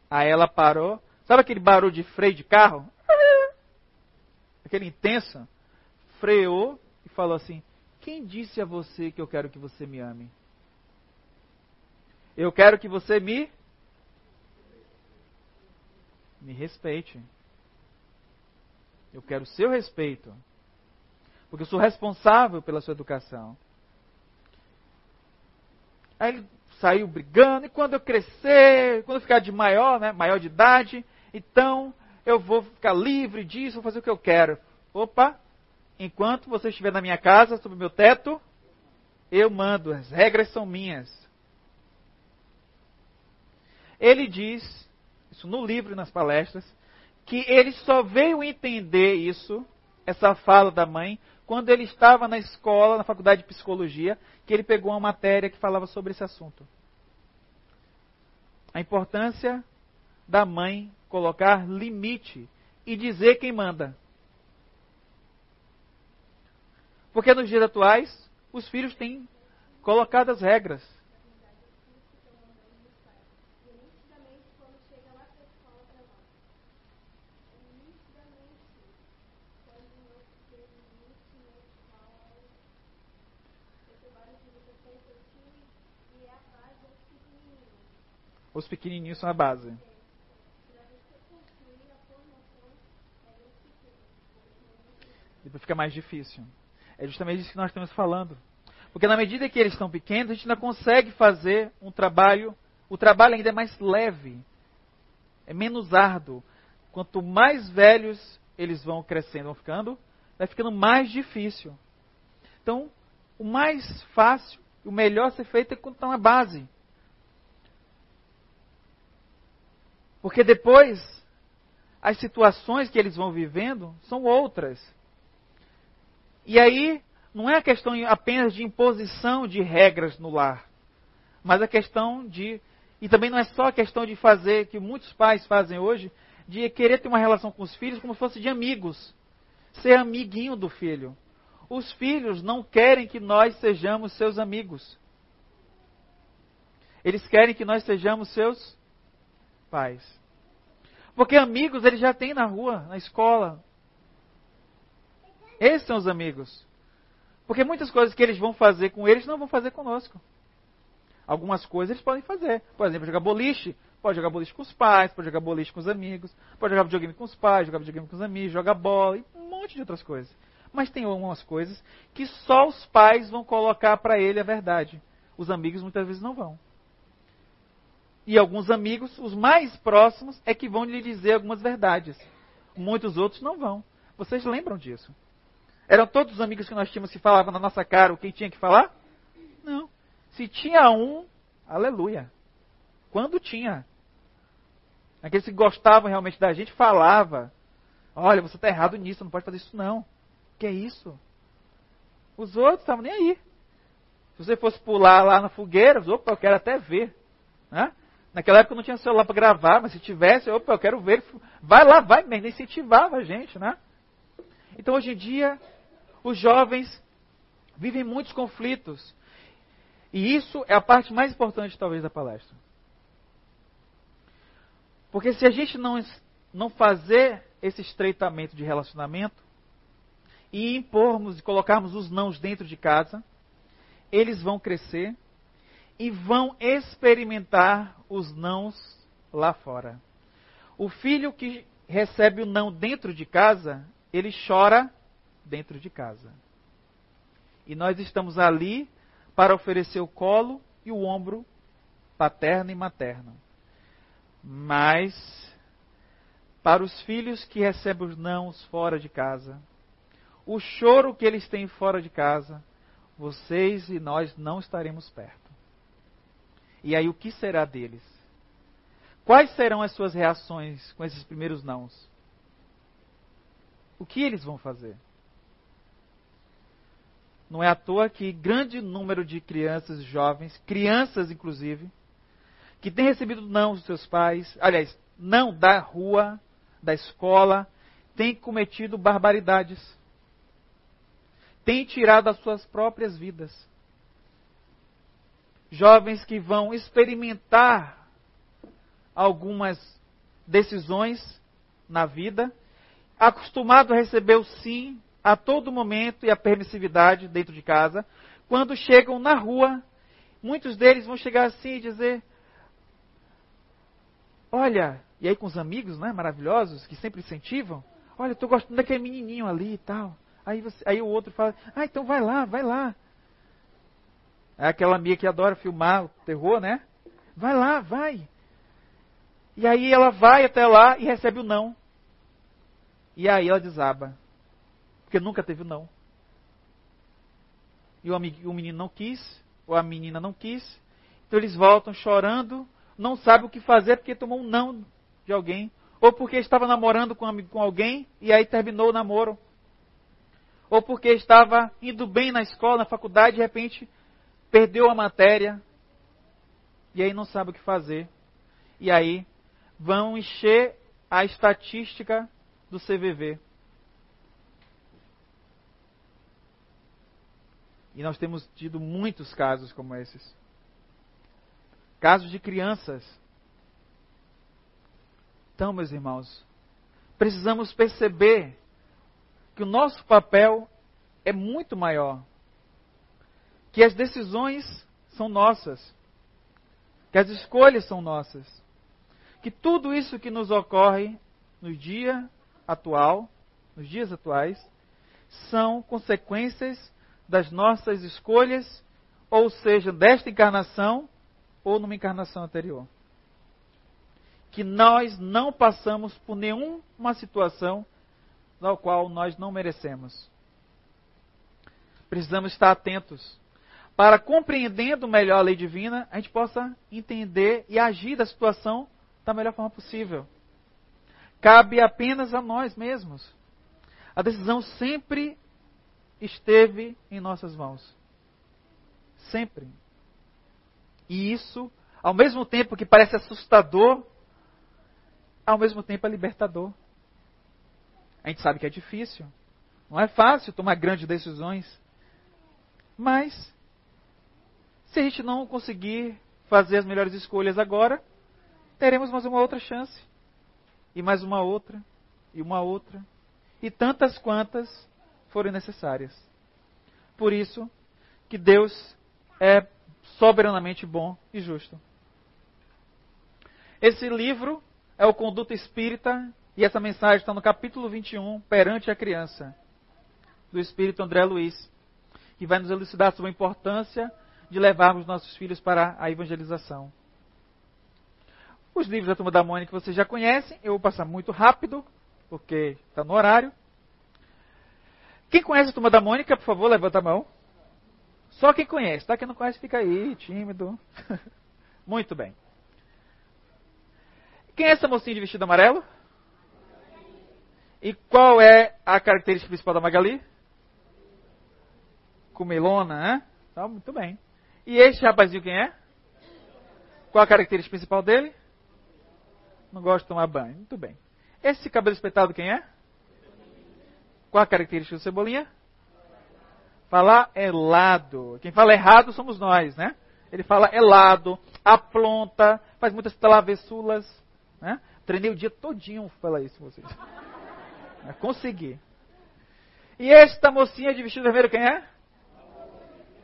[0.09, 1.01] Aí ela parou.
[1.27, 2.89] Sabe aquele barulho de freio de carro?
[4.65, 5.45] Aquele intenso.
[6.21, 7.61] Freou e falou assim:
[7.99, 10.31] Quem disse a você que eu quero que você me ame?
[12.35, 13.51] Eu quero que você me
[16.39, 17.21] me respeite.
[19.13, 20.33] Eu quero o seu respeito.
[21.49, 23.57] Porque eu sou responsável pela sua educação.
[26.19, 26.47] Aí ele
[26.79, 31.05] saiu brigando, e quando eu crescer, quando eu ficar de maior, né, maior de idade,
[31.33, 31.93] então
[32.25, 34.57] eu vou ficar livre disso, vou fazer o que eu quero.
[34.93, 35.39] Opa,
[35.99, 38.41] enquanto você estiver na minha casa, sob o meu teto,
[39.31, 41.09] eu mando, as regras são minhas.
[43.99, 44.89] Ele diz,
[45.31, 46.65] isso no livro e nas palestras,
[47.25, 49.65] que ele só veio entender isso,
[50.05, 54.63] essa fala da mãe, quando ele estava na escola, na faculdade de psicologia, que ele
[54.63, 56.67] pegou uma matéria que falava sobre esse assunto.
[58.73, 59.63] A importância
[60.27, 62.49] da mãe colocar limite
[62.85, 63.95] e dizer quem manda.
[67.13, 69.27] Porque nos dias atuais, os filhos têm
[69.81, 70.83] colocado as regras.
[88.53, 89.71] Os pequenininhos são a base.
[95.47, 96.43] Depois fica mais difícil.
[96.97, 98.37] É justamente isso que nós estamos falando.
[98.91, 102.53] Porque na medida que eles estão pequenos, a gente ainda consegue fazer um trabalho.
[102.89, 104.43] O trabalho ainda é mais leve.
[105.45, 106.43] É menos árduo.
[106.91, 109.97] Quanto mais velhos eles vão crescendo, vão ficando,
[110.37, 111.73] vai ficando mais difícil.
[112.61, 112.91] Então,
[113.39, 116.67] o mais fácil, o melhor a ser feito é quando está na base.
[120.21, 120.99] Porque depois,
[122.01, 124.96] as situações que eles vão vivendo são outras.
[126.47, 127.01] E aí,
[127.33, 130.65] não é a questão apenas de imposição de regras no lar,
[131.43, 132.61] mas a questão de.
[133.01, 136.09] E também não é só a questão de fazer, que muitos pais fazem hoje,
[136.47, 139.13] de querer ter uma relação com os filhos como se fosse de amigos.
[139.81, 141.15] Ser amiguinho do filho.
[141.69, 144.97] Os filhos não querem que nós sejamos seus amigos.
[147.03, 148.77] Eles querem que nós sejamos seus
[149.69, 150.01] pais.
[151.13, 153.61] Porque amigos ele já tem na rua, na escola.
[155.59, 156.65] Esses são os amigos.
[157.45, 160.19] Porque muitas coisas que eles vão fazer com eles não vão fazer conosco.
[161.25, 162.61] Algumas coisas eles podem fazer.
[162.75, 163.75] Por exemplo, jogar boliche.
[164.01, 167.13] Pode jogar boliche com os pais, pode jogar boliche com os amigos, pode jogar videogame
[167.13, 170.03] com os pais, jogar videogame com os amigos, jogar bola e um monte de outras
[170.03, 170.33] coisas.
[170.71, 171.83] Mas tem algumas coisas
[172.13, 175.01] que só os pais vão colocar para ele a verdade.
[175.35, 176.59] Os amigos muitas vezes não vão
[178.27, 182.19] e alguns amigos, os mais próximos, é que vão lhe dizer algumas verdades.
[182.75, 183.81] Muitos outros não vão.
[184.17, 185.15] Vocês lembram disso?
[185.87, 188.49] Eram todos os amigos que nós tínhamos que falavam na nossa cara o que tinha
[188.49, 188.93] que falar?
[189.63, 189.89] Não.
[190.31, 191.25] Se tinha um,
[191.67, 192.29] aleluia.
[193.11, 193.85] Quando tinha.
[195.23, 197.51] Aqueles que gostavam realmente da gente falava.
[198.15, 200.03] Olha, você está errado nisso, não pode fazer isso não.
[200.59, 201.17] Que é isso?
[202.35, 203.39] Os outros estavam nem aí.
[204.35, 207.15] Se você fosse pular lá na fogueira, opa, eu quero até ver.
[207.71, 207.91] Né?
[208.33, 211.23] Naquela época não tinha celular para gravar, mas se tivesse, opa, eu quero ver.
[211.61, 213.77] Vai lá, vai, ainda incentivava a gente, né?
[214.77, 215.59] Então hoje em dia,
[216.27, 217.01] os jovens
[217.77, 219.15] vivem muitos conflitos.
[220.11, 222.53] E isso é a parte mais importante, talvez, da palestra.
[225.09, 226.03] Porque se a gente não,
[226.53, 229.41] não fazer esse estreitamento de relacionamento
[230.51, 233.23] e impormos e colocarmos os nãos dentro de casa,
[234.11, 235.15] eles vão crescer
[235.97, 238.75] e vão experimentar os nãos
[239.31, 239.97] lá fora.
[240.77, 244.91] O filho que recebe o não dentro de casa, ele chora
[245.47, 246.31] dentro de casa.
[247.65, 248.89] E nós estamos ali
[249.35, 251.45] para oferecer o colo e o ombro
[252.17, 253.35] paterno e materno.
[254.43, 255.13] Mas
[256.63, 259.61] para os filhos que recebem os nãos fora de casa,
[260.45, 262.63] o choro que eles têm fora de casa,
[263.17, 265.51] vocês e nós não estaremos perto.
[266.83, 268.03] E aí o que será deles?
[269.25, 272.09] Quais serão as suas reações com esses primeiros nãos?
[273.99, 274.95] O que eles vão fazer?
[277.49, 281.89] Não é à toa que grande número de crianças jovens, crianças inclusive,
[282.81, 286.39] que têm recebido não dos seus pais, aliás, não da rua,
[286.83, 287.67] da escola,
[288.15, 289.79] têm cometido barbaridades.
[291.63, 293.53] Têm tirado as suas próprias vidas.
[295.71, 298.07] Jovens que vão experimentar
[299.15, 299.77] algumas
[300.45, 301.41] decisões
[301.89, 302.51] na vida,
[303.19, 308.05] acostumado a receber o sim a todo momento e a permissividade dentro de casa,
[308.47, 309.83] quando chegam na rua,
[310.41, 312.23] muitos deles vão chegar assim e dizer:
[314.49, 317.83] Olha, e aí com os amigos, né, maravilhosos, que sempre incentivam,
[318.17, 320.15] olha, estou gostando daquele menininho ali e tal.
[320.45, 322.95] Aí, você, aí o outro fala, ah, então vai lá, vai lá.
[324.57, 326.81] É aquela amiga que adora filmar o terror, né?
[327.35, 328.25] Vai lá, vai.
[329.57, 331.75] E aí ela vai até lá e recebe o não.
[333.15, 334.17] E aí ela desaba.
[335.07, 335.87] Porque nunca teve não.
[338.03, 340.61] E o, menino não quis, ou a menina não quis.
[341.25, 344.83] Então eles voltam chorando, não sabem o que fazer porque tomou um não
[345.25, 345.71] de alguém.
[346.01, 349.37] Ou porque estava namorando com, com alguém e aí terminou o namoro.
[350.69, 353.87] Ou porque estava indo bem na escola, na faculdade, de repente
[354.51, 355.61] perdeu a matéria.
[356.93, 358.09] E aí não sabe o que fazer.
[358.77, 359.25] E aí
[359.79, 360.75] vão encher
[361.09, 362.29] a estatística
[362.69, 363.39] do CVV.
[367.97, 370.35] E nós temos tido muitos casos como esses.
[371.99, 373.03] Casos de crianças.
[375.55, 376.45] Então, meus irmãos,
[377.17, 378.55] precisamos perceber
[379.55, 380.69] que o nosso papel
[381.25, 382.23] é muito maior.
[383.71, 384.63] Que as decisões
[385.09, 385.91] são nossas.
[387.11, 388.45] Que as escolhas são nossas.
[389.41, 391.17] Que tudo isso que nos ocorre
[391.59, 392.29] no dia
[392.67, 393.27] atual,
[393.75, 394.63] nos dias atuais,
[395.49, 396.95] são consequências
[397.27, 398.83] das nossas escolhas,
[399.29, 401.09] ou seja, desta encarnação
[401.63, 402.87] ou numa encarnação anterior.
[404.51, 407.85] Que nós não passamos por nenhuma situação
[408.59, 410.29] na qual nós não merecemos.
[412.09, 413.37] Precisamos estar atentos
[413.97, 418.87] para, compreendendo melhor a lei divina, a gente possa entender e agir da situação
[419.25, 420.25] da melhor forma possível.
[421.41, 423.27] Cabe apenas a nós mesmos.
[424.15, 425.35] A decisão sempre
[426.19, 427.95] esteve em nossas mãos.
[429.29, 429.67] Sempre.
[431.09, 434.03] E isso, ao mesmo tempo que parece assustador,
[435.45, 436.73] ao mesmo tempo é libertador.
[438.23, 439.25] A gente sabe que é difícil.
[439.89, 441.65] Não é fácil tomar grandes decisões.
[442.97, 443.53] Mas,
[444.87, 448.03] se a gente não conseguir fazer as melhores escolhas agora,
[448.77, 450.01] teremos mais uma outra chance.
[450.93, 451.81] E mais uma outra.
[452.33, 453.01] E uma outra.
[453.61, 454.67] E tantas quantas
[455.29, 456.15] forem necessárias.
[457.17, 457.69] Por isso
[458.29, 458.95] que Deus
[459.39, 459.65] é
[460.17, 461.79] soberanamente bom e justo.
[463.81, 464.61] Esse livro
[464.97, 469.55] é o Conduta Espírita e essa mensagem está no capítulo 21, Perante a Criança,
[470.51, 471.71] do Espírito André Luiz,
[472.37, 474.11] que vai nos elucidar sobre a importância
[474.49, 476.91] de levarmos nossos filhos para a evangelização.
[478.73, 481.83] Os livros da Turma da Mônica vocês já conhecem, eu vou passar muito rápido,
[482.29, 483.51] porque está no horário.
[485.29, 487.27] Quem conhece a turma da Mônica, por favor, levanta a mão.
[488.31, 489.17] Só quem conhece, tá?
[489.17, 490.77] Quem não conhece, fica aí, tímido.
[491.85, 492.35] Muito bem.
[494.55, 495.83] Quem é essa mocinha de vestido amarelo?
[497.81, 500.21] E qual é a característica principal da Magali?
[502.33, 503.23] Comelona, né?
[503.53, 504.19] Tá, muito bem.
[504.65, 505.73] E este rapazinho quem é?
[507.11, 508.33] Qual a característica principal dele?
[509.71, 510.55] Não gosta de tomar banho.
[510.55, 510.97] Muito bem.
[511.41, 512.63] Esse cabelo espetado quem é?
[514.31, 515.47] Qual a característica do cebolinha?
[516.89, 518.39] Falar helado.
[518.41, 519.95] Quem fala errado somos nós, né?
[520.31, 524.05] Ele fala helado, aplonta, faz muitas travessulas.
[524.59, 524.79] Né?
[525.05, 526.85] Treinei o dia todinho falar isso vocês.
[528.07, 528.79] É, consegui.
[529.99, 531.83] E esta mocinha de vestido vermelho quem é?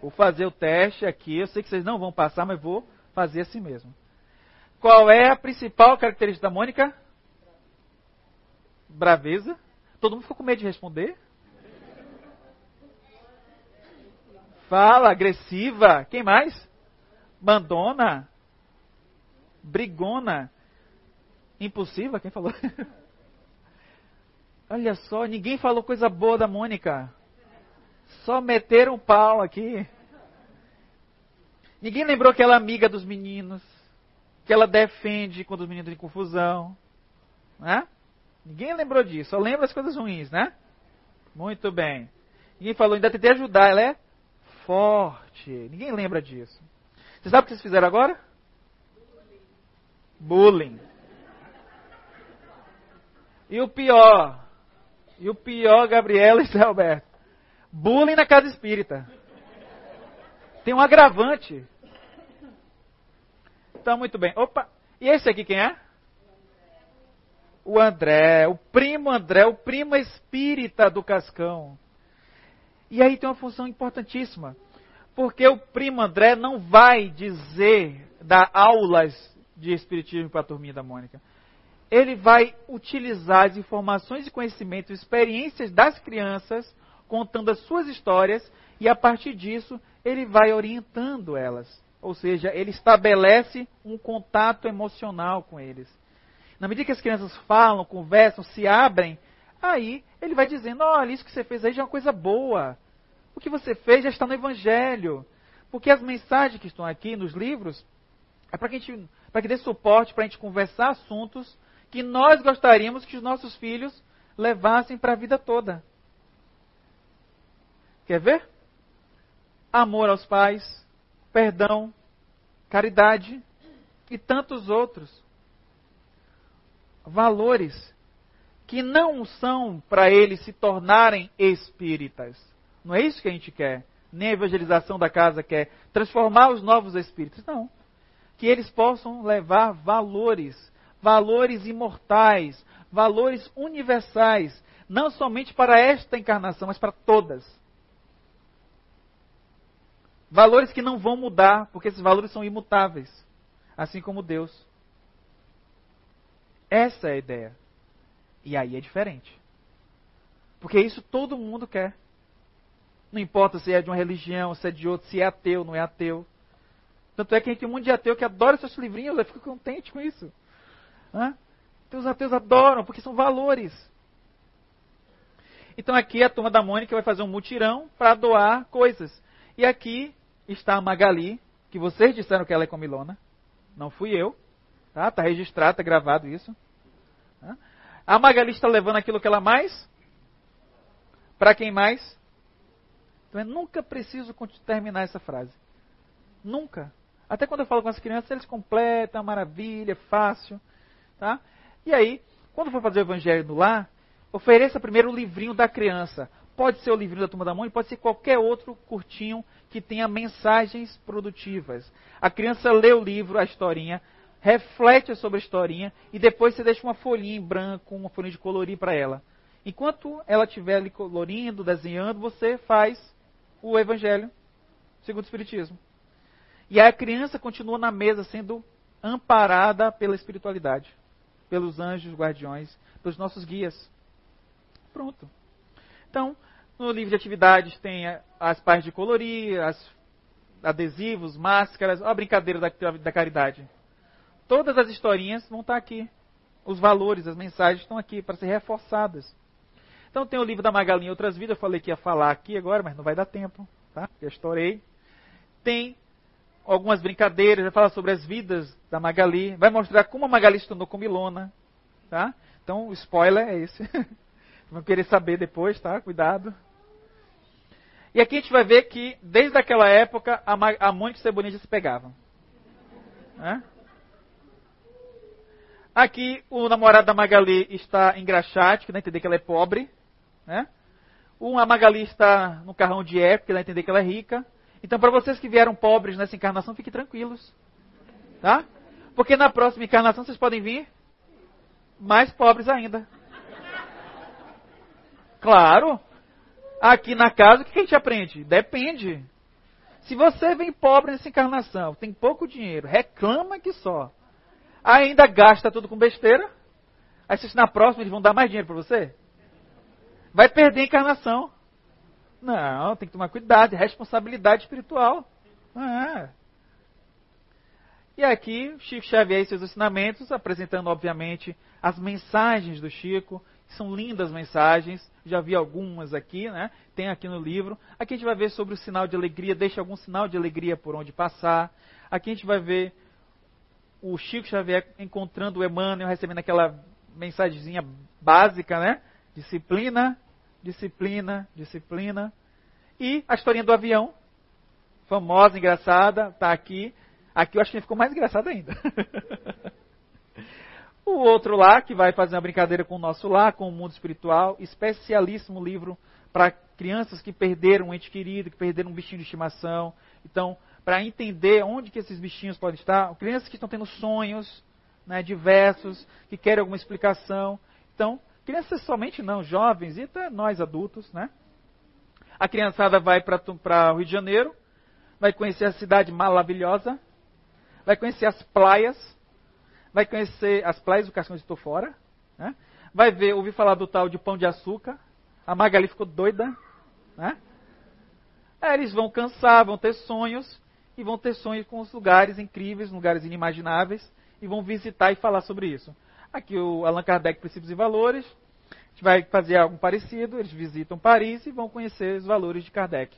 [0.02, 1.38] Vou fazer o teste aqui.
[1.38, 3.94] Eu sei que vocês não vão passar, mas vou fazer assim mesmo.
[4.80, 6.94] Qual é a principal característica da Mônica?
[8.90, 9.58] Braveza.
[10.04, 11.18] Todo mundo ficou com medo de responder?
[14.68, 16.04] Fala, agressiva.
[16.04, 16.54] Quem mais?
[17.42, 18.28] Mandona.
[19.64, 20.52] Brigona.
[21.58, 22.54] Impulsiva, quem falou?
[24.70, 27.10] Olha só, ninguém falou coisa boa da Mônica.
[28.26, 29.88] Só meteram pau aqui.
[31.82, 33.64] Ninguém lembrou que ela é amiga dos meninos.
[34.46, 36.76] Que ela defende quando os meninos têm confusão.
[37.58, 37.88] Né?
[38.46, 40.54] Ninguém lembrou disso, só lembra as coisas ruins, né?
[41.36, 42.10] Muito bem.
[42.60, 43.96] Ninguém falou, ainda tentei ajudar, ela é
[44.66, 45.50] forte.
[45.50, 46.62] Ninguém lembra disso.
[47.22, 48.20] Você sabe o que vocês fizeram agora?
[50.20, 50.80] Bullying.
[53.50, 54.44] E o pior,
[55.20, 57.08] e o pior, Gabriela e Zé Alberto,
[57.72, 59.08] bullying na casa espírita.
[60.64, 61.66] Tem um agravante.
[63.76, 64.34] Então, muito bem.
[64.36, 64.70] Opa,
[65.00, 65.78] e esse aqui quem é?
[67.66, 71.78] O André, o primo André, o primo espírita do Cascão.
[72.92, 74.56] E aí tem uma função importantíssima.
[75.16, 79.14] Porque o primo André não vai dizer, dar aulas
[79.56, 81.22] de espiritismo para a turminha da Mônica.
[81.90, 86.76] Ele vai utilizar as informações e conhecimentos, experiências das crianças,
[87.08, 91.84] contando as suas histórias, e a partir disso ele vai orientando elas.
[92.02, 95.88] Ou seja, ele estabelece um contato emocional com eles.
[96.64, 99.20] Na medida que as crianças falam, conversam, se abrem,
[99.62, 102.78] aí ele vai dizendo: olha, isso que você fez aí já é uma coisa boa.
[103.36, 105.26] O que você fez já está no Evangelho.
[105.70, 107.86] Porque as mensagens que estão aqui nos livros
[108.50, 111.54] é para que, a gente, para que dê suporte para a gente conversar assuntos
[111.92, 114.02] que nós gostaríamos que os nossos filhos
[114.38, 115.84] levassem para a vida toda.
[118.08, 118.48] Quer ver?
[119.70, 120.64] Amor aos pais,
[121.34, 121.94] perdão,
[122.70, 123.44] caridade
[124.10, 125.23] e tantos outros.
[127.06, 127.94] Valores
[128.66, 132.38] que não são para eles se tornarem espíritas.
[132.84, 133.86] Não é isso que a gente quer.
[134.12, 135.72] Nem a evangelização da casa quer.
[135.92, 137.46] Transformar os novos espíritos.
[137.46, 137.70] Não
[138.38, 146.78] que eles possam levar valores, valores imortais, valores universais, não somente para esta encarnação, mas
[146.78, 147.46] para todas.
[150.30, 153.10] Valores que não vão mudar, porque esses valores são imutáveis,
[153.78, 154.52] assim como Deus.
[156.74, 157.56] Essa é a ideia.
[158.44, 159.40] E aí é diferente.
[160.60, 161.96] Porque isso todo mundo quer.
[163.12, 165.76] Não importa se é de uma religião, se é de outra, se é ateu, não
[165.76, 166.26] é ateu.
[167.16, 169.24] Tanto é que a gente tem um monte de ateu que adora seus livrinhos, eu
[169.24, 170.34] fico contente com isso.
[171.14, 171.38] Hã?
[171.88, 173.72] Então os ateus adoram, porque são valores.
[175.78, 179.22] Então aqui a turma da Mônica vai fazer um mutirão para doar coisas.
[179.56, 180.12] E aqui
[180.48, 183.16] está a Magali, que vocês disseram que ela é comilona.
[183.78, 184.36] Não fui eu.
[184.92, 185.10] Tá?
[185.10, 186.56] Está registrado, está gravado isso.
[188.06, 189.90] A Magali está levando aquilo que ela mais.
[191.38, 192.18] Para quem mais?
[193.30, 194.34] Então é nunca preciso
[194.66, 195.52] terminar essa frase.
[196.44, 196.94] Nunca.
[197.28, 200.60] Até quando eu falo com as crianças, eles completam, maravilha, fácil.
[201.18, 201.40] Tá?
[201.86, 202.22] E aí,
[202.54, 203.90] quando for fazer o evangelho no lar,
[204.32, 206.30] ofereça primeiro o livrinho da criança.
[206.56, 210.08] Pode ser o livrinho da Turma da Mãe, pode ser qualquer outro curtinho que tenha
[210.08, 211.92] mensagens produtivas.
[212.22, 214.00] A criança lê o livro, a historinha,
[214.44, 218.38] reflete sobre a historinha e depois você deixa uma folhinha em branco, uma folhinha de
[218.38, 219.24] colorir para ela.
[219.66, 223.00] Enquanto ela estiver ali colorindo, desenhando, você faz
[223.62, 224.30] o evangelho
[225.04, 225.80] segundo o Espiritismo.
[226.70, 228.62] E a criança continua na mesa sendo
[229.02, 230.94] amparada pela espiritualidade,
[231.50, 233.90] pelos anjos guardiões, pelos nossos guias.
[234.92, 235.30] Pronto.
[236.10, 236.36] Então,
[236.78, 239.90] no livro de atividades tem as partes de colorir, as
[240.62, 243.66] adesivos, máscaras, a brincadeira da, da caridade.
[244.48, 246.10] Todas as historinhas vão estar aqui.
[246.66, 249.36] Os valores, as mensagens estão aqui para ser reforçadas.
[250.10, 252.84] Então tem o livro da Magalinha Outras Vidas, eu falei que ia falar aqui agora,
[252.84, 254.08] mas não vai dar tempo, tá?
[254.22, 254.82] Eu estourei.
[255.64, 255.98] Tem
[256.66, 260.68] algumas brincadeiras, vai falar sobre as vidas da Magali, vai mostrar como a Magali se
[260.68, 261.52] tornou comilona,
[262.10, 262.34] tá?
[262.64, 263.90] Então, o spoiler é esse.
[264.72, 266.00] Vão querer saber depois, tá?
[266.00, 266.54] Cuidado.
[268.14, 271.22] E aqui a gente vai ver que, desde aquela época, a, Ma a Mônica e
[271.22, 272.14] Cebolinha já se pegavam.
[273.36, 273.64] Né?
[275.96, 279.90] Aqui, o namorado da Magali está engraxate, que dá a entender que ela é pobre.
[280.46, 280.68] Né?
[281.40, 284.44] A Magali está no carrão de época, que dá a entender que ela é rica.
[284.82, 287.54] Então, para vocês que vieram pobres nessa encarnação, fiquem tranquilos.
[288.42, 288.64] Tá?
[289.16, 290.88] Porque na próxima encarnação vocês podem vir
[292.00, 293.08] mais pobres ainda.
[295.40, 296.00] Claro.
[296.82, 298.44] Aqui na casa, o que a gente aprende?
[298.44, 299.24] Depende.
[300.02, 304.12] Se você vem pobre nessa encarnação, tem pouco dinheiro, reclama que só.
[304.84, 306.50] Ainda gasta tudo com besteira.
[307.28, 309.16] Aí se na próxima eles vão dar mais dinheiro para você?
[310.34, 311.52] Vai perder a encarnação.
[312.42, 315.28] Não, tem que tomar cuidado, responsabilidade espiritual.
[315.76, 316.30] É.
[318.18, 324.32] E aqui, Chico Xavier e seus ensinamentos, apresentando, obviamente, as mensagens do Chico, são lindas
[324.32, 326.70] mensagens, já vi algumas aqui, né?
[326.96, 327.78] Tem aqui no livro.
[327.98, 330.78] Aqui a gente vai ver sobre o sinal de alegria, deixa algum sinal de alegria
[330.78, 331.74] por onde passar.
[332.12, 332.94] Aqui a gente vai ver
[334.04, 336.78] o Chico Xavier encontrando o Emmanuel, recebendo aquela
[337.16, 337.82] mensagenzinha
[338.22, 339.02] básica, né?
[339.34, 340.20] Disciplina,
[340.62, 342.34] disciplina, disciplina.
[343.00, 344.14] E a historinha do avião,
[345.08, 346.94] famosa, engraçada, está aqui.
[347.34, 348.74] Aqui eu acho que ficou mais engraçado ainda.
[351.06, 353.92] O outro lá, que vai fazer uma brincadeira com o nosso lar, com o mundo
[353.92, 355.98] espiritual, especialíssimo livro
[356.32, 359.94] para crianças que perderam um ente querido, que perderam um bichinho de estimação.
[360.26, 364.64] Então, para entender onde que esses bichinhos podem estar, crianças que estão tendo sonhos
[365.06, 367.60] né, diversos, que querem alguma explicação.
[367.94, 371.30] Então, crianças somente não, jovens e até nós adultos, né?
[372.40, 374.54] A criançada vai para o Rio de Janeiro,
[375.20, 377.00] vai conhecer a cidade maravilhosa,
[377.86, 378.98] vai conhecer as praias,
[379.94, 381.96] vai conhecer as praias do Cascão de Fora,
[382.38, 382.56] né?
[382.94, 385.00] vai ver, ouvir falar do tal de pão de açúcar,
[385.46, 386.56] a Magali ficou doida,
[387.16, 387.38] né?
[388.62, 390.62] Aí eles vão cansar, vão ter sonhos,
[390.98, 395.42] e vão ter sonhos com os lugares incríveis, lugares inimagináveis, e vão visitar e falar
[395.42, 395.96] sobre isso.
[396.32, 398.26] Aqui o Allan Kardec, Princípios e Valores,
[398.72, 402.72] a gente vai fazer algo parecido, eles visitam Paris e vão conhecer os valores de
[402.72, 403.16] Kardec.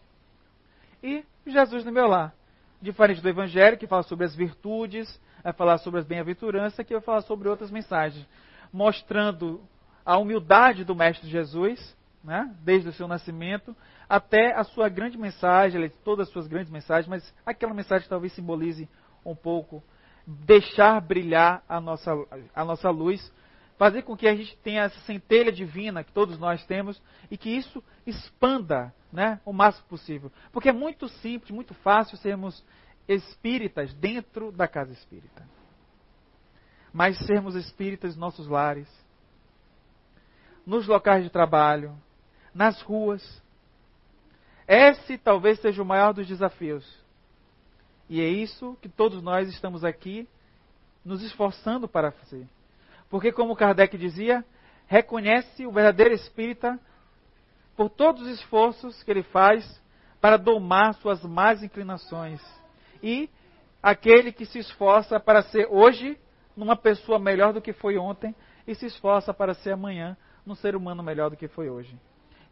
[1.03, 2.34] E Jesus no meu lar.
[2.82, 7.01] Diferente do Evangelho, que fala sobre as virtudes, vai falar sobre as bem-aventuranças, aqui vai
[7.01, 8.28] falar sobre outras mensagens,
[8.71, 9.61] mostrando
[10.05, 11.95] a humildade do Mestre Jesus,
[12.26, 13.76] né, desde o seu nascimento,
[14.09, 18.89] até a sua grande mensagem, todas as suas grandes mensagens, mas aquela mensagem talvez simbolize
[19.23, 19.84] um pouco
[20.26, 22.11] deixar brilhar a nossa,
[22.55, 23.32] a nossa luz,
[23.78, 26.99] fazer com que a gente tenha essa centelha divina que todos nós temos
[27.30, 30.32] e que isso expanda né, o máximo possível.
[30.51, 32.65] Porque é muito simples, muito fácil sermos
[33.07, 35.47] espíritas dentro da casa espírita.
[36.91, 38.89] Mas sermos espíritas nos nossos lares,
[40.65, 41.95] nos locais de trabalho,
[42.56, 43.43] nas ruas.
[44.66, 46.86] Esse talvez seja o maior dos desafios.
[48.10, 50.28] E é isso que todos nós estamos aqui
[51.03, 52.47] nos esforçando para fazer.
[53.10, 54.43] Porque, como Kardec dizia,
[54.88, 56.80] reconhece o verdadeiro espírita
[57.76, 59.82] por todos os esforços que ele faz
[60.22, 62.41] para domar suas más inclinações.
[63.03, 63.30] E
[63.84, 66.18] aquele que se esforça para ser hoje
[66.56, 68.34] numa pessoa melhor do que foi ontem
[68.66, 71.95] e se esforça para ser amanhã num ser humano melhor do que foi hoje.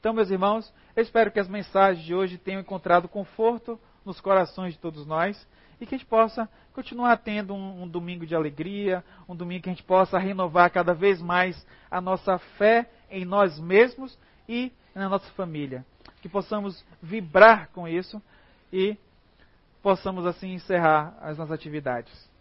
[0.04, 4.74] Então, meus irmãos, eu espero que as mensagens de hoje tenham encontrado conforto nos corações
[4.74, 5.48] de todos nós
[5.80, 9.70] e que a gente possa continuar tendo um, um, domingo de alegria, um domingo que
[9.70, 15.08] a gente possa renovar cada vez mais a nossa fé em nós mesmos e na
[15.08, 15.86] nossa família.
[16.22, 18.22] Que possamos vibrar com isso
[18.74, 18.98] e
[19.82, 22.33] possamos assim encerrar as nossas atividades.